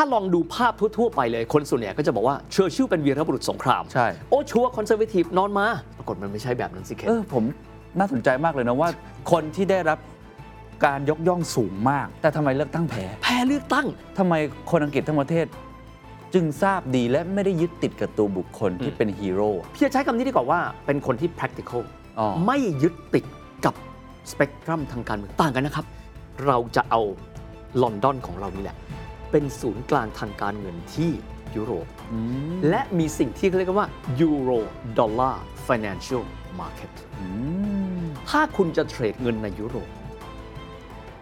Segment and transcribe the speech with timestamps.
[0.00, 5.66] าลองดูภาพทั่ว ๆ ไปเลย คนส่วนใหญ่ก็จะบอกว่าเชอร์ชิลเป็นวีรบุรุษสงคราม ใช่ โอ้ sure Conservative นอนมา
[5.98, 7.44] ปรากฏมันไม่ใช่แบบนั้นสิเคน เออผม
[7.98, 8.88] น่าสนใจมากเลยนะว่า
[9.32, 9.98] คนที่ได้รับ
[10.84, 13.86] การยกย่องสูงมาก แต่ทำไมเลือกตั้งแพ้แพ้เลือกตั้ง
[14.18, 14.34] ทำไม
[14.70, 15.46] คนอังกฤษทั้งประเทศ
[16.34, 21.82] จึงทราบดีและไม่ได้ยึดติดกับตัวบุคคลที่อืมเป็นฮีโร่พี่จะใช้คำนี้ดีกว่าว่าเป็นคนที่ practical
[22.18, 23.24] อ๋อ ไม่ยึดติด
[23.64, 23.74] กับ
[24.30, 25.86] สเปกตรัมทางการเมืองต่างกันนะครับ
[26.46, 27.00] เราจะเอา
[27.82, 28.76] ลอนดอนของเรานี่แหละ
[29.30, 31.10] เป็นศูนย์กลางทางการเงินที่
[31.56, 32.18] ยุโรปอื
[32.52, 33.88] มและมีสิ่งที่เขาเรียกว่า
[34.28, 34.58] Euro
[34.98, 36.22] Dollar Financial
[36.60, 37.26] Market อื
[38.02, 39.90] มถ้าคุณจะเทรดเงินในยุโรป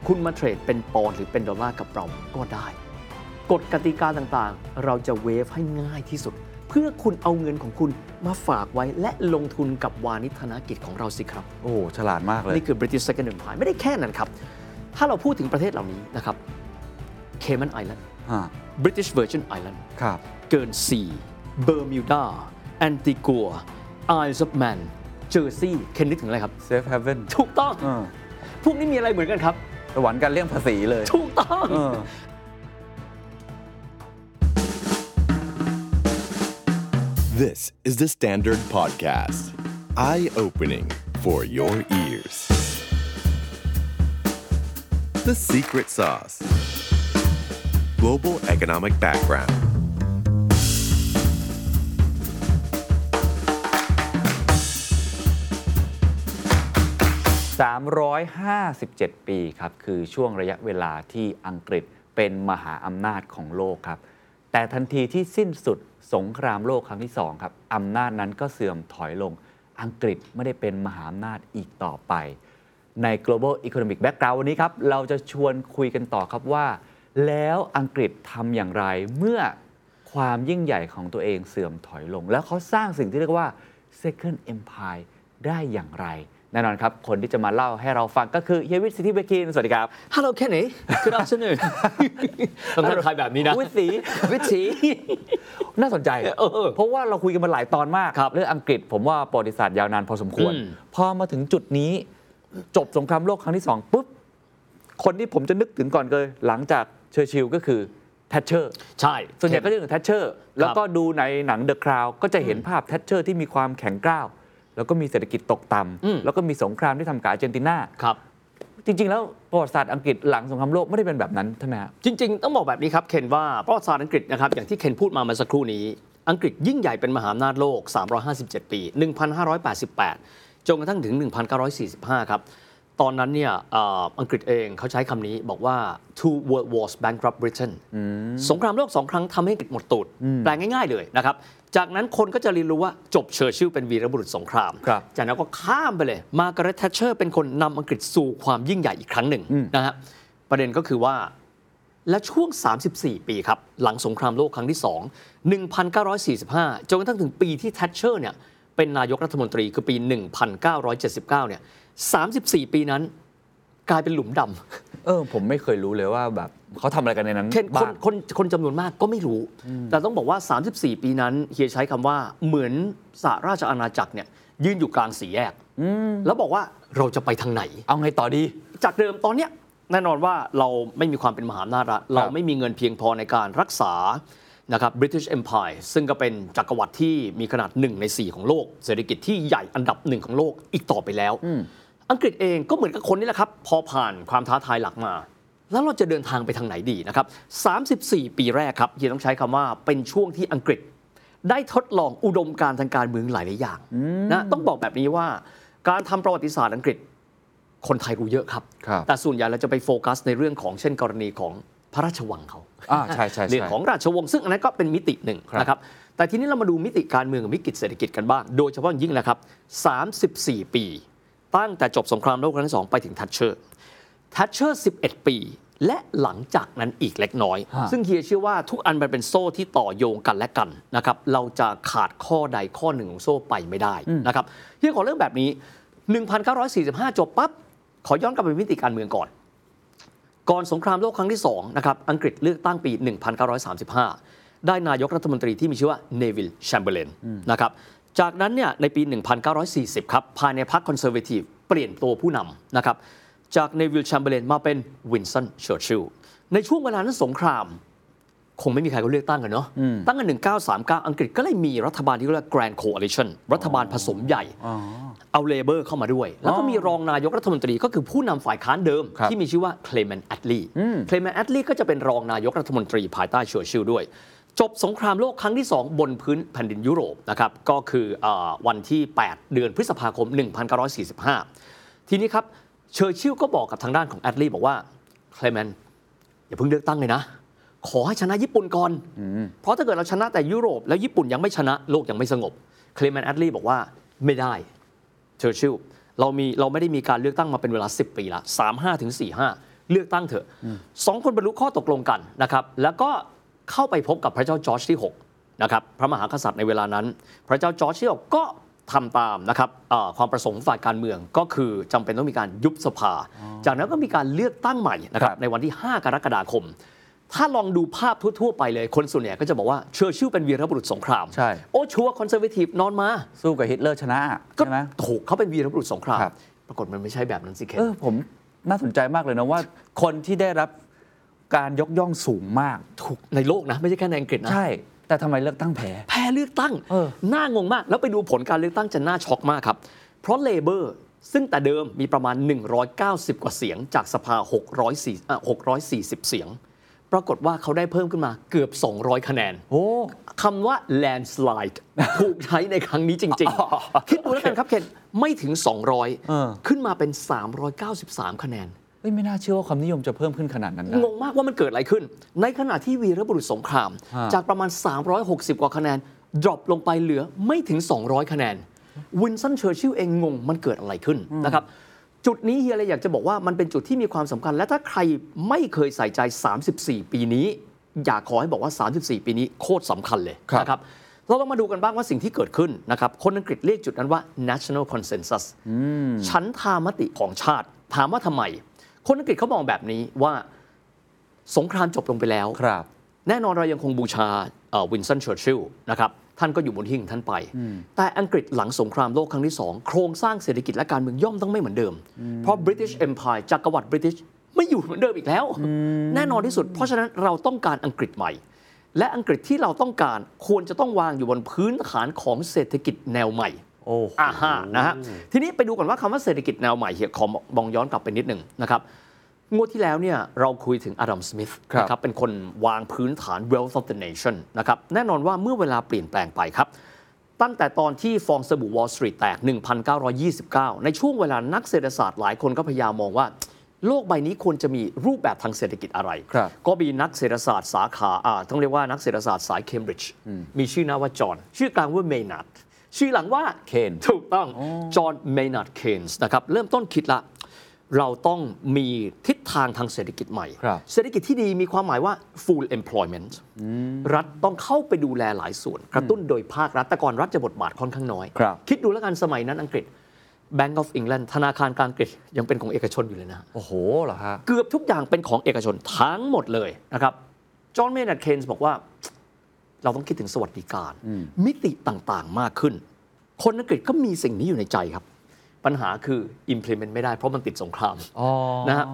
[0.07, 2.05] คุณมาเทรดเป็นปอนด์หรือเป็นดอลลาร์กับเรา
[2.37, 2.67] ก็ได้
[3.53, 6.34] กฎกติกาต่างๆ เราจะเวฟให้ง่ายที่สุด
[6.69, 7.91] เพื่อคุณเอาเงินของคุณ
[8.27, 14.29] มาฝากไว้และลงทุนกับวานิธนกิจของเราสิครับ โอ้ ฉลาดมากเลย นี่คือ British Second Empire ไม่ได้แค่นั้นครับ
[14.97, 16.37] ถ้าเราพูดถึงประเทศเหล่านี้นะครับ
[17.45, 18.02] Cayman Island
[18.33, 18.42] ฮะ
[18.84, 20.19] British Virgin Island ครับ
[20.51, 21.01] เกินซี
[21.64, 22.24] เบอร์มิวดา
[22.78, 23.47] แอนติกัว
[24.08, 24.78] ไอซ์อ f แมน
[25.30, 27.75] เจอร์ซีย์เคนนึกถึงอะไรครับ safe haven ถูกต้อง
[28.64, 29.55] พวกนี้มีอะไรเหมือนกันครับ
[29.95, 31.95] สวรรค์การเลี่ยงภาษีเลย ถูกต้องเออ
[37.45, 39.42] This is the Standard Podcast.
[39.97, 40.86] Eye opening
[41.25, 42.36] for your ears.
[45.28, 46.36] The secret sauce.
[48.03, 49.53] Global economic background.
[57.59, 61.85] 357 ปีครับ คือช่วงระยะเวลาที่อังกฤษ
[62.17, 63.99] เป็นมหาอำนาจของโลกครับ
[64.53, 65.79] แต่ทันทีที่สิ้นสุด
[66.15, 69.33] สงครามโลกครั้งที่2ครับอำนาจนั้นก็เสื่อมถอยลง
[69.83, 72.15] อังกฤษไม่ได้เป็นมหาอำนาจอีกต่อไป
[73.03, 76.67] ใน global economic background วันนี้ครับ เราจะชวนคุยกันต่อครับว่า
[77.27, 78.84] แล้วอังกฤษทำอย่างไร
[79.19, 79.41] เมื่อ
[80.12, 83.47] ความยิ่งใหญ่ของตัวเองเสื่อมถอยลง แล้วเขาสร้างสิ่งที่เรียกว่า
[84.02, 85.02] second empire
[85.46, 86.06] ได้อย่างไร
[86.52, 90.62] แน่นอนครับ คนที่จะมาเล่าให้เราฟังก็คือเฮียวิทย์สิทธิเบคิน สวัสดีครับ Hello Kenny
[91.05, 91.57] Good afternoon
[92.77, 93.86] ต้องทักทายแบบนี้นะ วิทย์ศรี
[94.33, 94.62] วิธี
[95.80, 100.64] น่าสนใจเออเออเพราะว่าเราคุยกันมาหลายตอนมากครับเรื่องอังกฤษผมว่าประวัติศาสตร์ยาวนานพอสมควรอืม
[100.95, 101.92] พอมาถึงจุดนี้
[102.77, 104.07] จบสงครามโลกครั้งที่สองปุ๊บ
[105.05, 107.80] คนที่ผมจะนึกถึงก่อนเลย หลังจาก เชอร์ชิลก็คือ
[108.30, 114.27] แทชเชอร์ใช่ ส่วนใหญ่ก็จะนึกถึงแทชเชอร์แล้วก็ดูในหนัง The Crown ก็จะเห็นภาพแทชเชอร์ที่มีความแข็งกร้าว
[114.77, 118.17] แล้วก็มีเศรษฐกิจตกต่ำอืมแล้วก็มีสงครามที่ทำกับอาร์เจนตินาครับ
[118.86, 125.85] จริง ๆ แล้วประวัติศาสตร์อังกฤษหลังสงครามโลกไม่ได้เป็นแบบนั้นใช่ไหมฮะจริง ๆ ต้องบอกแบบนี้ครับเคนว่าประวัติศาสตร์อังกฤษนะครับอย่างที่เคนพูดมาเมื่อสักครู่นี้
[126.30, 127.80] อังกฤษยิ่งใหญ่เป็นมหาอำนาจโลก
[128.26, 128.81] 357 ปี
[130.08, 131.14] 1588 จนกระทั่งถึง
[131.73, 132.40] 1945 ครับ
[133.00, 135.76] ตอนนั้นเนี่ยเอ่ออังกฤษเองเขาใช้คำนี้บอกว่า
[136.19, 137.73] two world wars bankrupt Britain
[138.50, 140.06] สงครามโลกสองครั้งทำให้อังกฤษหมดตูด
[140.44, 141.35] แปลง่ายๆเลยนะครับ
[141.76, 149.43] จากนั้นคนก็จะเรียนรู้ว่าจบเชอร์ชิลเป็นวีรบุรุษสงครามครับจากนั้นก็ข้ามไปเลย มาการ์เร็ตแทชเชอร์เป็นคนนำอังกฤษสู่ความยิ่งใหญ่อีกครั้งหนึ่ง
[149.76, 149.94] นะฮะ
[150.50, 151.14] ประเด็นก็คือว่า
[152.11, 152.49] และช่วง
[152.88, 158.35] 34 ปีครับ หลังสงครามโลกครั้งที่ 2 1945 จนกระทั่งถึงปีที่แทชเชอร์เนี่ย
[158.76, 159.94] เป็นนายกรัฐมนตรีคือปี
[160.56, 161.61] 1979 เนี่ย
[162.06, 163.03] 34 ปีนั้น
[163.91, 169.41] กลายเป็นหลุมดำเออผมไม่เคยรู้เลยว่าแบบเขาทำอะไรกันในนั้นเคนคบ้านง คนคนจำนวนมากก็ไม่รู้
[169.91, 170.38] แต่ต้องบอกว่า
[170.70, 172.17] 34 ปีนั้นเฮียใช้คำว่า
[172.47, 172.73] เหมือน
[173.23, 174.26] สหราชอาณาจักรเนี่ย
[174.64, 175.53] ยืนอยู่กลางสี่แยก
[176.26, 176.62] แล้วบอกว่า
[176.97, 178.43] เราจะไปทางไหน เอาไงต่อดี
[178.85, 179.50] จากเดิมตอนเนี้ย
[179.93, 180.69] แน่นอนว่าเรา
[180.99, 183.93] ไม่มีความเป็นมหาอำนาจละเราไม่มีเงินเพียงพอในการรักษา
[184.73, 191.35] นะครับ British Empire ซึ่งก็เป็นจักรวรรดิที่มีขนาด 1 ใน 4 ของโลก เศรษฐกิจที่ใหญ่อันดับหนึ่งของโลกอีกต่อไปแล้ว
[192.11, 195.14] อังกฤษเองก็เหมือนกับคนนี่แหละครับ พอผ่านความท้าทายหลักมา
[195.73, 197.26] แล้วเราจะเดินทางไปทางไหนดีนะครับ
[197.82, 200.81] 34 ปีแรกครับเฮียต้องใช้คำว่าเป็นช่วงที่อังกฤษ
[201.50, 203.79] ได้ทดลองอุดมการณ์ทางการเมืองหลายหลาย ๆ อย่าง
[204.32, 205.26] นะต้องบอกแบบนี้ว่า
[205.88, 206.96] การทำประวัติศาสตร์อังกฤษ
[207.88, 211.52] คนไทยรู้เยอะครับครับแต่ส่วนใหญ่เราจะไปโฟกัสในเรื่องของเช่นกรณีของ
[211.94, 212.61] พระราชวังเขา
[212.93, 215.78] อ่าใช่ใช่ใช่เรื่องของราชวงศ์ซึ่งอันนั้นก็เป็นมิติหนึ่งครับนะครับ
[216.16, 219.38] แต่ทีนี้เรามาดูมิติการเมืองกับวิกฤตเศรษฐกิจกันบ้าง โดยเฉพาะอย่างยิ่งนะครับ
[220.06, 220.84] 34 ปี
[221.56, 223.58] ตั้งแต่จบสงครามโลกครั้งที่สองไปถึงทัชเชอร์
[224.34, 225.36] ทัชเชอร์ 11 ปี
[225.86, 233.94] และหลังจากนั้นอีกเล็กน้อยฮะซึ่งเฮียเชื่อว่าทุกอันมันเป็นโซ่ที่ต่อโยงกันและกันนะครับเราจะขาดข้อใดข้อหนึ่งของโซ่ไปไม่ได้
[234.26, 234.44] นะครับ
[234.78, 235.48] เฮียขอเรื่องแบบนี้
[236.54, 237.50] 1945 จบปั๊บ
[238.06, 239.28] ขอย้อนกลับไปมิติการเมืองก่อน
[240.50, 242.90] ก่อนสงครามโลกครั้งที่2นะครับอังกฤษเลือกตั้งปี
[243.98, 247.08] 1935 ได้นายกรัฐมนตรีที่มีชื่อว่าเนวิลแชมเบอร์เลน
[247.50, 247.70] นะครับ
[248.20, 249.03] จากนั้นเนี่ยในปี
[249.59, 252.97] 1940 ครับ ภายในพรรค Conservative เปลี่ยนตัวผู้นำนะครับ
[253.56, 254.76] จากเนวิลแชมเบอร์เลนมาเป็น
[255.12, 256.11] วินสันเชอร์ชิลล์
[256.55, 257.67] ในช่วงเวลานั้นสงคราม
[258.62, 260.26] คงไม่มีใครเขาเลือกตั้งกันเนาะอืมตั้งกัน
[260.67, 264.75] 1939 อังกฤษก็เลยมีรัฐบาลที่เรียกว่า Grand Coalition รัฐบาลผสมใหญ่อ๋อ
[265.32, 274.05] เอา Labour เข้ามาด้วย แล้วก็อ๋อมีรองนายกรัฐมนตรีก็คือผู้นำฝ่ายค้านเดิมครับที่มีชื่อว่าเคลเมนแอดลีอืมเคลเมนแอดลีก็จะเป็นรองนายกรัฐมนตรีภายใต้เชอร์ชิลด้วย
[274.60, 280.26] จบสงครามโลกครั้งที่ 2 บนพื้นแผ่นดินยุโรปนะครับก็คืออาวันที่ 8 เดือนพฤษภาคม
[281.38, 282.44] 1945 ทีนี้ครับ
[282.94, 284.75] เชอร์ชิลก็บอกกับทางด้านของแอดลีบอกว่า
[285.34, 285.69] เคลเมน
[286.46, 287.22] อย่าเพิ่งเลือกตั้งเลยนะ
[287.88, 288.90] ขอให้ชนะญี่ปุ่นก่อน
[289.62, 292.52] เพราะถ้าเกิดเราชนะแต่ยุโรป แล้วญี่ปุ่นยังไม่ชนะโลกยังไม่สงบ
[292.96, 293.78] เคลเมนแอดลีบอกว่า
[294.25, 294.52] ไม่ได้
[295.38, 295.75] เชอร์ชิล
[296.20, 298.40] เรามีเราไม่ได้มีการเลือกตั้งมาเป็นเวลา 10 ปีละ
[298.72, 299.12] 35ถึง
[299.50, 300.44] 45 เลือกตั้งเถอะ
[301.06, 303.10] สองคนบรรลุข้อตกลงกันนะครับแล้วก็
[303.70, 304.99] เข้าไปพบกับพระเจ้าจอร์จที่
[305.31, 307.05] 6นะครับพระมหากษัตริย์ในเวลานั้น
[307.49, 308.44] พระเจ้าจอร์จที่6ก็
[308.93, 313.12] ทำตามนะครับเอ่อความประสงค์ของฝ่ายการเมืองก็คือจำเป็นต้องมีการยุบสภา
[313.67, 316.65] จากนั้นก็มีการเลือกตั้งใหม่นะครับครับในวันที่ 5 กรกฎาคม
[317.35, 323.09] ถ้าลองดูภาพทั่ว ๆ ไปเลยคนส่วนใหญ่ก็จะบอกว่าเชอร์ชิลเป็นวีรบุรุษสงคราม ใช่ โอ้ sure Conservative นอนมา
[323.43, 324.20] สู้กับฮิตเลอร์ชนะ
[324.59, 326.35] ก็ใช่ไหมถูกเขาเป็นวีรบุรุษสงครามครับ
[326.69, 328.15] ปรากฏมันไม่ใช่แบบนั้นสิเคนเออผม
[328.69, 329.61] น่าสนใจมากเลยนะว่า
[330.03, 330.69] คนที่ได้รับ
[331.56, 334.68] การยกย่องสูงมากถูกในโลกนะ ไม่ใช่แค่ในอังกฤษนะ ใช่
[335.08, 339.76] แต่ทำไมเลือกตั้งแพ้ แพ้เลือกตั้งเออ น่างงมาก แล้วไปดูผลการเลือกตั้งจะน่าช็อกมากครับ
[340.22, 340.92] เพราะเลเบอร์
[341.32, 342.36] ซึ่งแต่เดิมมีประมาณ
[342.88, 344.36] 190 กว่าเสียง จากสภา
[344.82, 345.38] 604อะ
[345.84, 346.48] 640 เสียง
[347.12, 349.84] ปรากฏว่าเขาได้เพิ่มขึ้นมาเกือบ 200 คะแนน โอ้
[350.42, 351.76] คำว่า landslide
[352.20, 353.48] ถูกใช้ในครั้งนี้จริง
[353.78, 354.84] ๆ คิดดูแล้วกันครับเคน
[355.20, 357.10] ไม่ถึง เออ 200 ขึ้นมาเป็น
[357.76, 358.68] 393 คะแนน
[359.00, 362.02] เฮ้ยไม่น่าเชื่อว่าความนิยมจะเพิ่มขึ้นขนาดนั้นนะงงมากว่ามันเกิดอะไรขึ้น
[362.42, 364.70] ในขณะที่วีรบุรุษสงคราม ฮะ จากประมาณ
[365.14, 365.98] 360 กว่าคะแนน
[366.43, 368.56] drop ลงไปเหลือไม่ถึง 200 คะแนน
[369.20, 371.64] วินสันเชอร์ชิลเองงงมันเกิดอะไรขึ้นนะครับ
[372.26, 374.98] จุดนี้เฮียเลยอยากจะบอกว่ามันเป็นจุดที่มีความสำคัญ และถ้าใคร
[375.48, 376.20] ไม่เคยใส่ใจ
[376.66, 377.46] 34 ปีนี้
[378.06, 380.80] อยากขอให้บอกว่า 34 ปีนี้โคตรสำคัญเลยครับ นะครับ
[381.26, 385.44] เราต้องมาดูกันบ้างว่าสิ่งที่เกิดขึ้นนะครับคนอังกฤษเรียกจุดนั้นว่า national consensus
[386.28, 388.42] ฉันทามติของชาติ ถามว่าทำไม
[389.08, 390.32] คนอังกฤษเขามองแบบนี้ว่า
[391.56, 392.84] สงครามจบลงไปแล้วครับ
[393.28, 394.28] แน่นอนเรายังคงบูชา
[394.93, 395.58] วินสันเชอร์ชิล
[395.90, 397.32] นะครับท่านก็อยู่บนหิ้งท่านไป
[397.96, 401.94] แต่อังกฤษหลังสงครามโลกครั้งที่สองโครงสร้างเศรษฐกิจและการเมืองย่อมต้องไม่เหมือนเดิม
[402.43, 404.16] เพราะ British Empire จักรวรรดิบริติช
[404.56, 405.44] ไม่อยู่เหมือนเดิมอีกแล้ว
[406.14, 408.32] แน่นอนที่สุด เพราะฉะนั้นเราต้องการอังกฤษใหม่
[408.99, 413.50] และอังกฤษที่เราต้องการควรจะต้องวางอยู่บนพื้นฐานของเศรษฐกิจแนวใหม่
[413.88, 414.94] โอ้โหอ่าฮะนะฮะ
[415.32, 417.26] ทีนี้ไปดูก่อนว่าคำว่าเศรษฐกิจแนวใหม่เฮียขอ
[417.56, 418.81] มองย้อนกลับไปนิดหนึ่งนะครับ
[419.55, 422.31] งวดที่แล้วเนี่ยเราคุยถึงอดัมสมิธครับนะครับเป็นคน
[422.67, 426.69] วางพื้นฐาน wealth of the nation นะครับแน่นอนว่าเมื่อเวลาเปลี่ยนแปลงไปครับ
[427.43, 429.38] ตั้งแต่ตอนที่ฟองสบู่ Wall Street แตก
[430.11, 433.26] 1929 ในช่วงเวลานักเศรษฐศาสตร์หลายคนก็พยายามมองว่า
[433.87, 440.11] โลกใบนี้ควรจะมีรูปแบบทางเศรษฐกิจอะไรครับก็มีนักเศรษฐศาสตร์สาขาอ่าต้องเรียกว่านักเศรษฐศาสตร์สายเคมบริดจ์
[440.58, 442.46] มีชื่อหน้าว่าจอห์นชื่อกลางว่าเมนัด
[442.98, 444.46] ชื่อหลังว่า Kane ถูกต้อง
[444.96, 447.20] จอห์นเมนัดเคนส์นะครับเริ่มต้นคิดละ
[447.98, 448.40] เราต้อง
[448.76, 448.88] มี
[449.26, 452.12] ทิศทางทางเศรษฐกิจใหม่ ครับเศรษฐกิจที่ดีมีความหมายว่า
[452.44, 453.30] full employment
[454.14, 459.84] รัฐต้องเข้าไปดูแลหลายส่วน กระตุ้นโดยภาครัฐแต่ก่อนรัฐจะบทบาทค่อนข้างน้อย ครับ คิดดูแล้วกันสมัยนั้นอังกฤษ
[460.58, 463.70] Bank of England ธนาคารกลางอังกฤษยังเป็นของเอกชนอยู่เลยนะ โอ้โห
[464.04, 467.12] เหรอฮะ เกือบทุกอย่างเป็นของเอกชนทั้งหมดเลยนะครับ
[467.76, 468.72] จอห์นเมนัดเคนส์บอกว่า
[469.84, 470.93] เราต้องคิดถึงสวัสดิการ
[471.44, 472.74] มิติต่างๆมากขึ้น
[473.42, 475.04] คนอังกฤษก็มีสิ่งนี้อยู่ในใจครับ
[475.64, 476.20] ปัญหาคือ
[476.54, 478.28] implement ไม่ได้เพราะมันติดสงครามอ๋อ
[478.68, 478.86] นะฮะ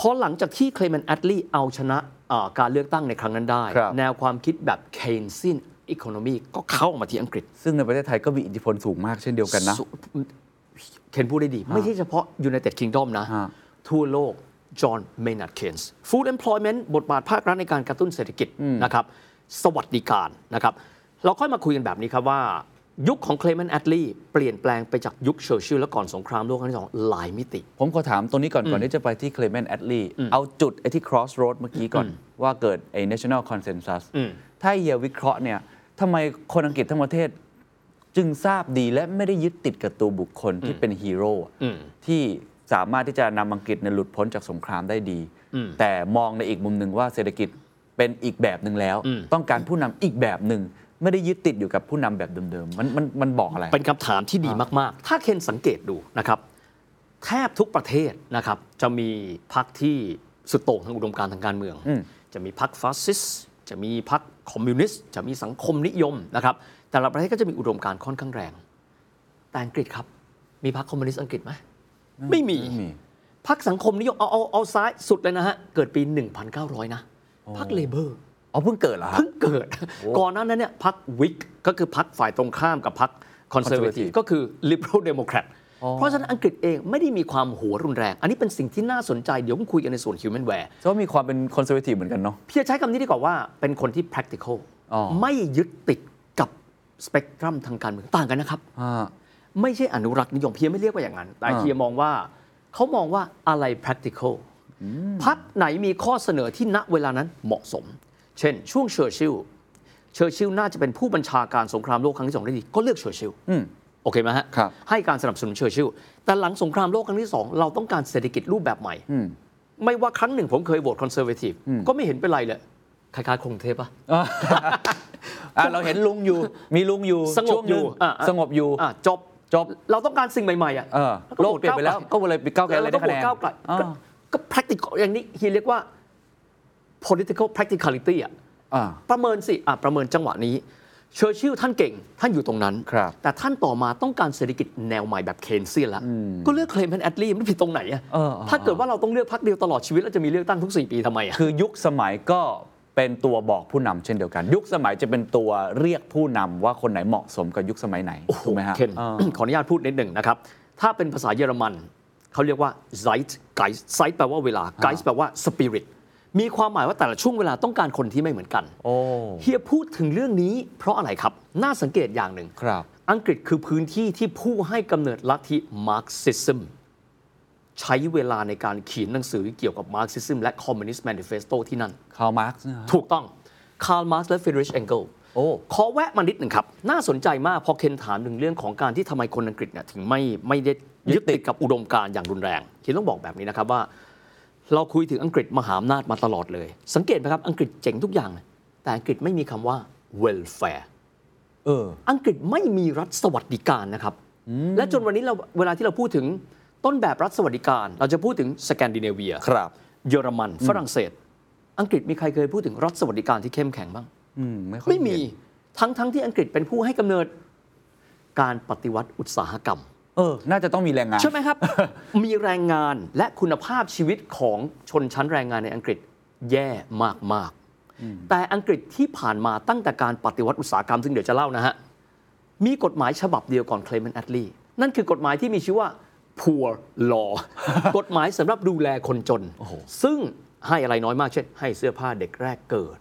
[0.00, 1.98] พอหลังจากที่เคลเมนแอดลีเอาชนะ
[2.32, 5.58] อ่าการเลือกตั้งในครั้งนั้นได้ครับแนวความคิดแบบ Keynesian
[5.94, 9.84] economy ก็เข้ามาที่อังกฤษ ซึ่งในประเทศไทยก็มีอิทธิพลสูงมากเช่นเดียวกันนะสุ
[11.12, 13.46] เคนพูดได้ดี ไม่ใช่เฉพาะ United Kingdom นะฮะ
[13.88, 14.32] ทั่วโลก
[14.82, 18.48] จอห์นเมนัดเคนส์ Full Employment บทบาทภาครัฐในการกระตุ้นเศรษฐกิจ
[18.84, 19.04] นะครับ
[19.62, 20.74] สวัสดิการนะครับ
[21.24, 22.40] เราค่อยมาคุยกันแบบนี้ครับว่า
[23.08, 32.06] ยุคของเคลเมนแอดลีเปลี่ยนแปลงไปจากยุคเชอร์ชิลและก่อนสงครามโลกครั้งที่สองหลายมิติ ผมขอถามตรงนี้ก่อนก่อนที่จะไปที่ Clement Attlee เอาจุดไอ้ที่ crossroad เมื่อกี้ก่อน
[32.42, 34.30] ว่าเกิดไอ้ national consensus อืม
[34.62, 35.58] ถ้าเฮียวิเคราะห์เนี่ย
[36.00, 36.16] ทำไม
[36.52, 37.28] คนอังกฤษทั้งประเทศ
[38.16, 42.22] จึงทราบดีและไม่ได้ยึดติดกับตัวบุคคลที่เป็นฮีโร่อะอืมที่
[42.72, 45.18] สามารถที่จะนำอังกฤษเนี่ยหลุดพ้นจากสงครามได้ดี
[45.78, 47.48] แต่มองในอีกมุมหนึ่งว่าเศรษฐกิจ
[47.96, 48.96] เป็นอีกแบบหนึ่งแล้ว
[49.32, 50.62] ต้องการผู้นำอีกแบบหนึ่ง
[51.02, 56.38] ไม่ได้ยึดติดอยู่กับผู้นำแบบเดิมๆ มันมันมันบอกอะไร เป็นคำถามที่ดีมากๆ ถ้าเคนสังเกตดูนะครับ
[57.24, 59.08] แทบทุกประเทศนะครับ จะมี
[59.54, 59.96] พรรคที่
[60.50, 62.00] สุดโต่งทางอุดมการณ์ทางการเมืองอืม
[62.34, 63.36] จะมีพรรคฟาสซิสต์
[63.68, 66.54] จะมีพรรคคอมมิวนิสต์จะมีสังคมนิยมนะครับ
[66.90, 68.52] แต่ละประเทศก็จะมีอุดมการณ์ค่อนข้างแรง
[69.50, 70.06] แต่อังกฤษครับ
[70.64, 71.52] มีพรรคคอมมิวนิสต์อังกฤษไหม
[72.30, 72.88] ไม่มีไม่มี
[73.48, 76.00] พรรคสังคมนิยมเอาเอาเอาซ้ายสุดเลยนะฮะ เกิดปี
[76.48, 77.00] 1,900 นะ
[77.56, 78.16] พรรค Labour
[78.52, 79.66] อ๋อเพิ่งเกิดเหรอฮะ เพิ่งเกิด
[80.18, 83.10] ก่อนหน้านั้นเนี่ยพรรควิกก็คือพรรคฝ่ายตรงข้ามกับพรรค
[83.54, 85.46] Conservative Conservative ก็คือ liberal democrat
[85.98, 94.56] เพราะฉะนั้นอังกฤษเองไม่ได้มีความหัวรุนแรง อันนี้เป็นสิ่งที่น่าสนใจเดี๋ยวผมคุยกันในส่วน human ware ก็มีความเป็น conservative เหมือนกันเนาะ พี่จะใช้คำนี้ดีกว่าว่าเป็นคนที่ practical
[94.94, 96.00] อ๋อ ไม่ยึดติด
[96.40, 96.48] กับ
[97.04, 99.04] สเปกตรัมทางการเมืองต่างกันนะครับ อ่า
[99.62, 102.10] ไม่ใช่อนุรักษ์นิยมเฮียไม่เรียกว่าอย่างนั้น แต่อ่า เฮียมองว่า
[102.74, 104.34] เขามองว่าอะไร practical
[105.24, 107.84] พรรคไหนมีข้อเสนอที่ณเวลานั้นเหมาะสม
[108.38, 109.42] เช่น ช่วงเชอร์ชิลล์
[110.14, 113.62] เชอร์ชิลล์น่าจะเป็นผู้บัญชาการสงครามโลกครั้งที่สองได้ดี ก็เลือกเชอร์ชิลล์อืม
[114.04, 115.92] โอเคไหมฮะครับให้การสนับสนุนเชอร์ชิลล์
[116.24, 119.26] แต่หลังสงครามโลกครั้งที่สองเราต้องการเศรษฐกิจรูปแบบใหม่อืม
[119.84, 121.52] ไม่ว่าครั้งหนึ่งผมเคยโหวต Conservative
[121.86, 122.60] ก็ไม่เห็นเป็นไรเลย
[123.14, 126.38] คล้ายๆกรุงเทพปะอะเราเห็นลุงอยู่
[126.76, 129.18] มีลุงอยู่สงบช่วหนึ่อยู่อะอะสงบอยู่อะจบ
[129.54, 131.12] จบ เราต้องการสิ่งใหม่ ๆ อะเออ
[131.42, 133.84] โลกเปลี่ยนไปแล้ว ก็เลยไปก้าวไกลอะไรได้คะแนนเราต้องโหวตก้าวไกลอ่าก็
[134.32, 135.78] ก็ practical อย่างนี้เฮียเรียกว่า
[137.06, 138.32] political practicality อะ
[138.74, 140.56] อ่าประเมินสิอะประเมินจังหวะนี้
[141.16, 146.02] เชอร์ชิลท่านเก่ง ท่านอยู่ตรงนั้นครับแต่ท่านต่อมาต้องการเศรษฐกิจแนวใหม่แบบ Keynesian แล้ว
[146.46, 152.40] ก็เลือกเคลมแอนแอดลีมันผิดตรงไหนอะเออเออถ้าเกิดว่าเราต้องเลือกพรรคเดียวตลอดชีวิต แล้วจะมีเลือกตั้งทุก 4 ปีทำไมอะคือยุคสมัยก็
[152.96, 160.36] เป็นตัวบอกผู้นำเช่นเดียวกัน ยุคสมัยจะเป็นตัวเรียกผู้นำว่าคนไหนเหมาะสมกับยุคสมัยไหนโอ้โหถูกไหมฮะเคนอ่าขออนุญาตพูดนิดหนึ่งนะครับ
[160.80, 161.72] ถ้าเป็นภาษาเยอรมัน
[162.32, 162.70] เขาเรียกว่า
[163.04, 165.84] Zeitgeist Zeit แปลว่าเวลา Geist แปลว่า Spirit
[166.40, 168.94] มีความหมายว่าแต่ละช่วงเวลาต้องการคนที่ไม่เหมือนกันโอ้
[169.42, 175.56] เฮียพูดถึงเรื่องนี้เพราะอะไรครับ น่าสังเกตอย่างหนึ่ง ครับ อังกฤษคือพื้นที่ที่ผู้ให้กำเนิดลัทธิ
[175.88, 176.60] Marxism
[177.80, 183.24] ใช้เวลาในการเขียนหนังสือเกี่ยวกับ Marxism และ Communist Manifesto ที่นั่น คาร์ลมาร์กซ์นะฮะถูกต้อง
[183.84, 185.02] คาร์ลมาร์กซ์และฟรีดริชเองเกลส์
[185.34, 190.72] โอ้ ขอแวะมานิดหนึ่งครับ น่าสนใจมากพอเคนถามถึงเรื่องของการที่ทำไมคนอังกฤษเนี่ยถึงไม่ไม่ได้
[191.12, 193.80] ยึดติดกับอุดมการณ์อย่างรุนแรงเคนต้องบอกแบบนี้นะครับว่า
[194.74, 198.44] เราคุยถึงอังกฤษมหาอำนาจมาตลอดเลย สังเกตไหมครับอังกฤษเจ๋งทุกอย่างเลย
[198.82, 199.76] แต่อังกฤษไม่มีคำว่า
[200.22, 200.84] welfare
[201.66, 204.14] เอออังกฤษไม่มีรัฐสวัสดิการนะครับ
[204.76, 206.26] และจนวันนี้เราเวลาที่เราพูดถึง
[206.84, 209.70] ต้นแบบรัฐสวัสดิการ เราจะพูดถึงสแกนดิเนเวียครับ
[210.08, 211.10] เยอรมัน ฝรั่งเศส
[211.80, 214.06] อังกฤษมีใครเคยพูดถึงรัฐสวัสดิการที่เข้มแข็งบ้าง
[214.38, 215.28] อืมไม่ค่อยไม่มีเห็
[215.76, 217.26] นทั้งทั้งที่อังกฤษเป็นผู้ให้กำเนิด
[218.40, 219.80] การปฏิวัติอุตสาหกรรม
[220.16, 221.56] เออ น่าจะต้องมีแรงงาน ใช่ไหมครับ
[222.24, 224.58] มีแรงงานและคุณภาพชีวิตของ
[224.90, 225.98] ชนชั้นแรงงานในอังกฤษ
[226.50, 226.68] แย่
[227.32, 227.50] มาก
[227.90, 231.74] ๆ แต่อังกฤษที่ผ่านมาตั้งแต่การปฏิวัติอุตสาหกรรม ซึ่งเดี๋ยวจะเล่านะฮะ
[232.66, 234.44] มีกฎหมายฉบับเดียวก่อนเคลม n นแอดลี
[234.80, 235.88] นั่นคือกฎหมายที่มีชื่อว่า
[236.40, 236.68] poor
[237.12, 237.30] law
[237.98, 239.42] กฎหมายสำหรับดูแลคนจน
[240.02, 240.18] ซึ่ง
[240.68, 242.98] ให้อะไรน้อยมากเช่น ให้เสื้อผ้าเด็กแรกเกิด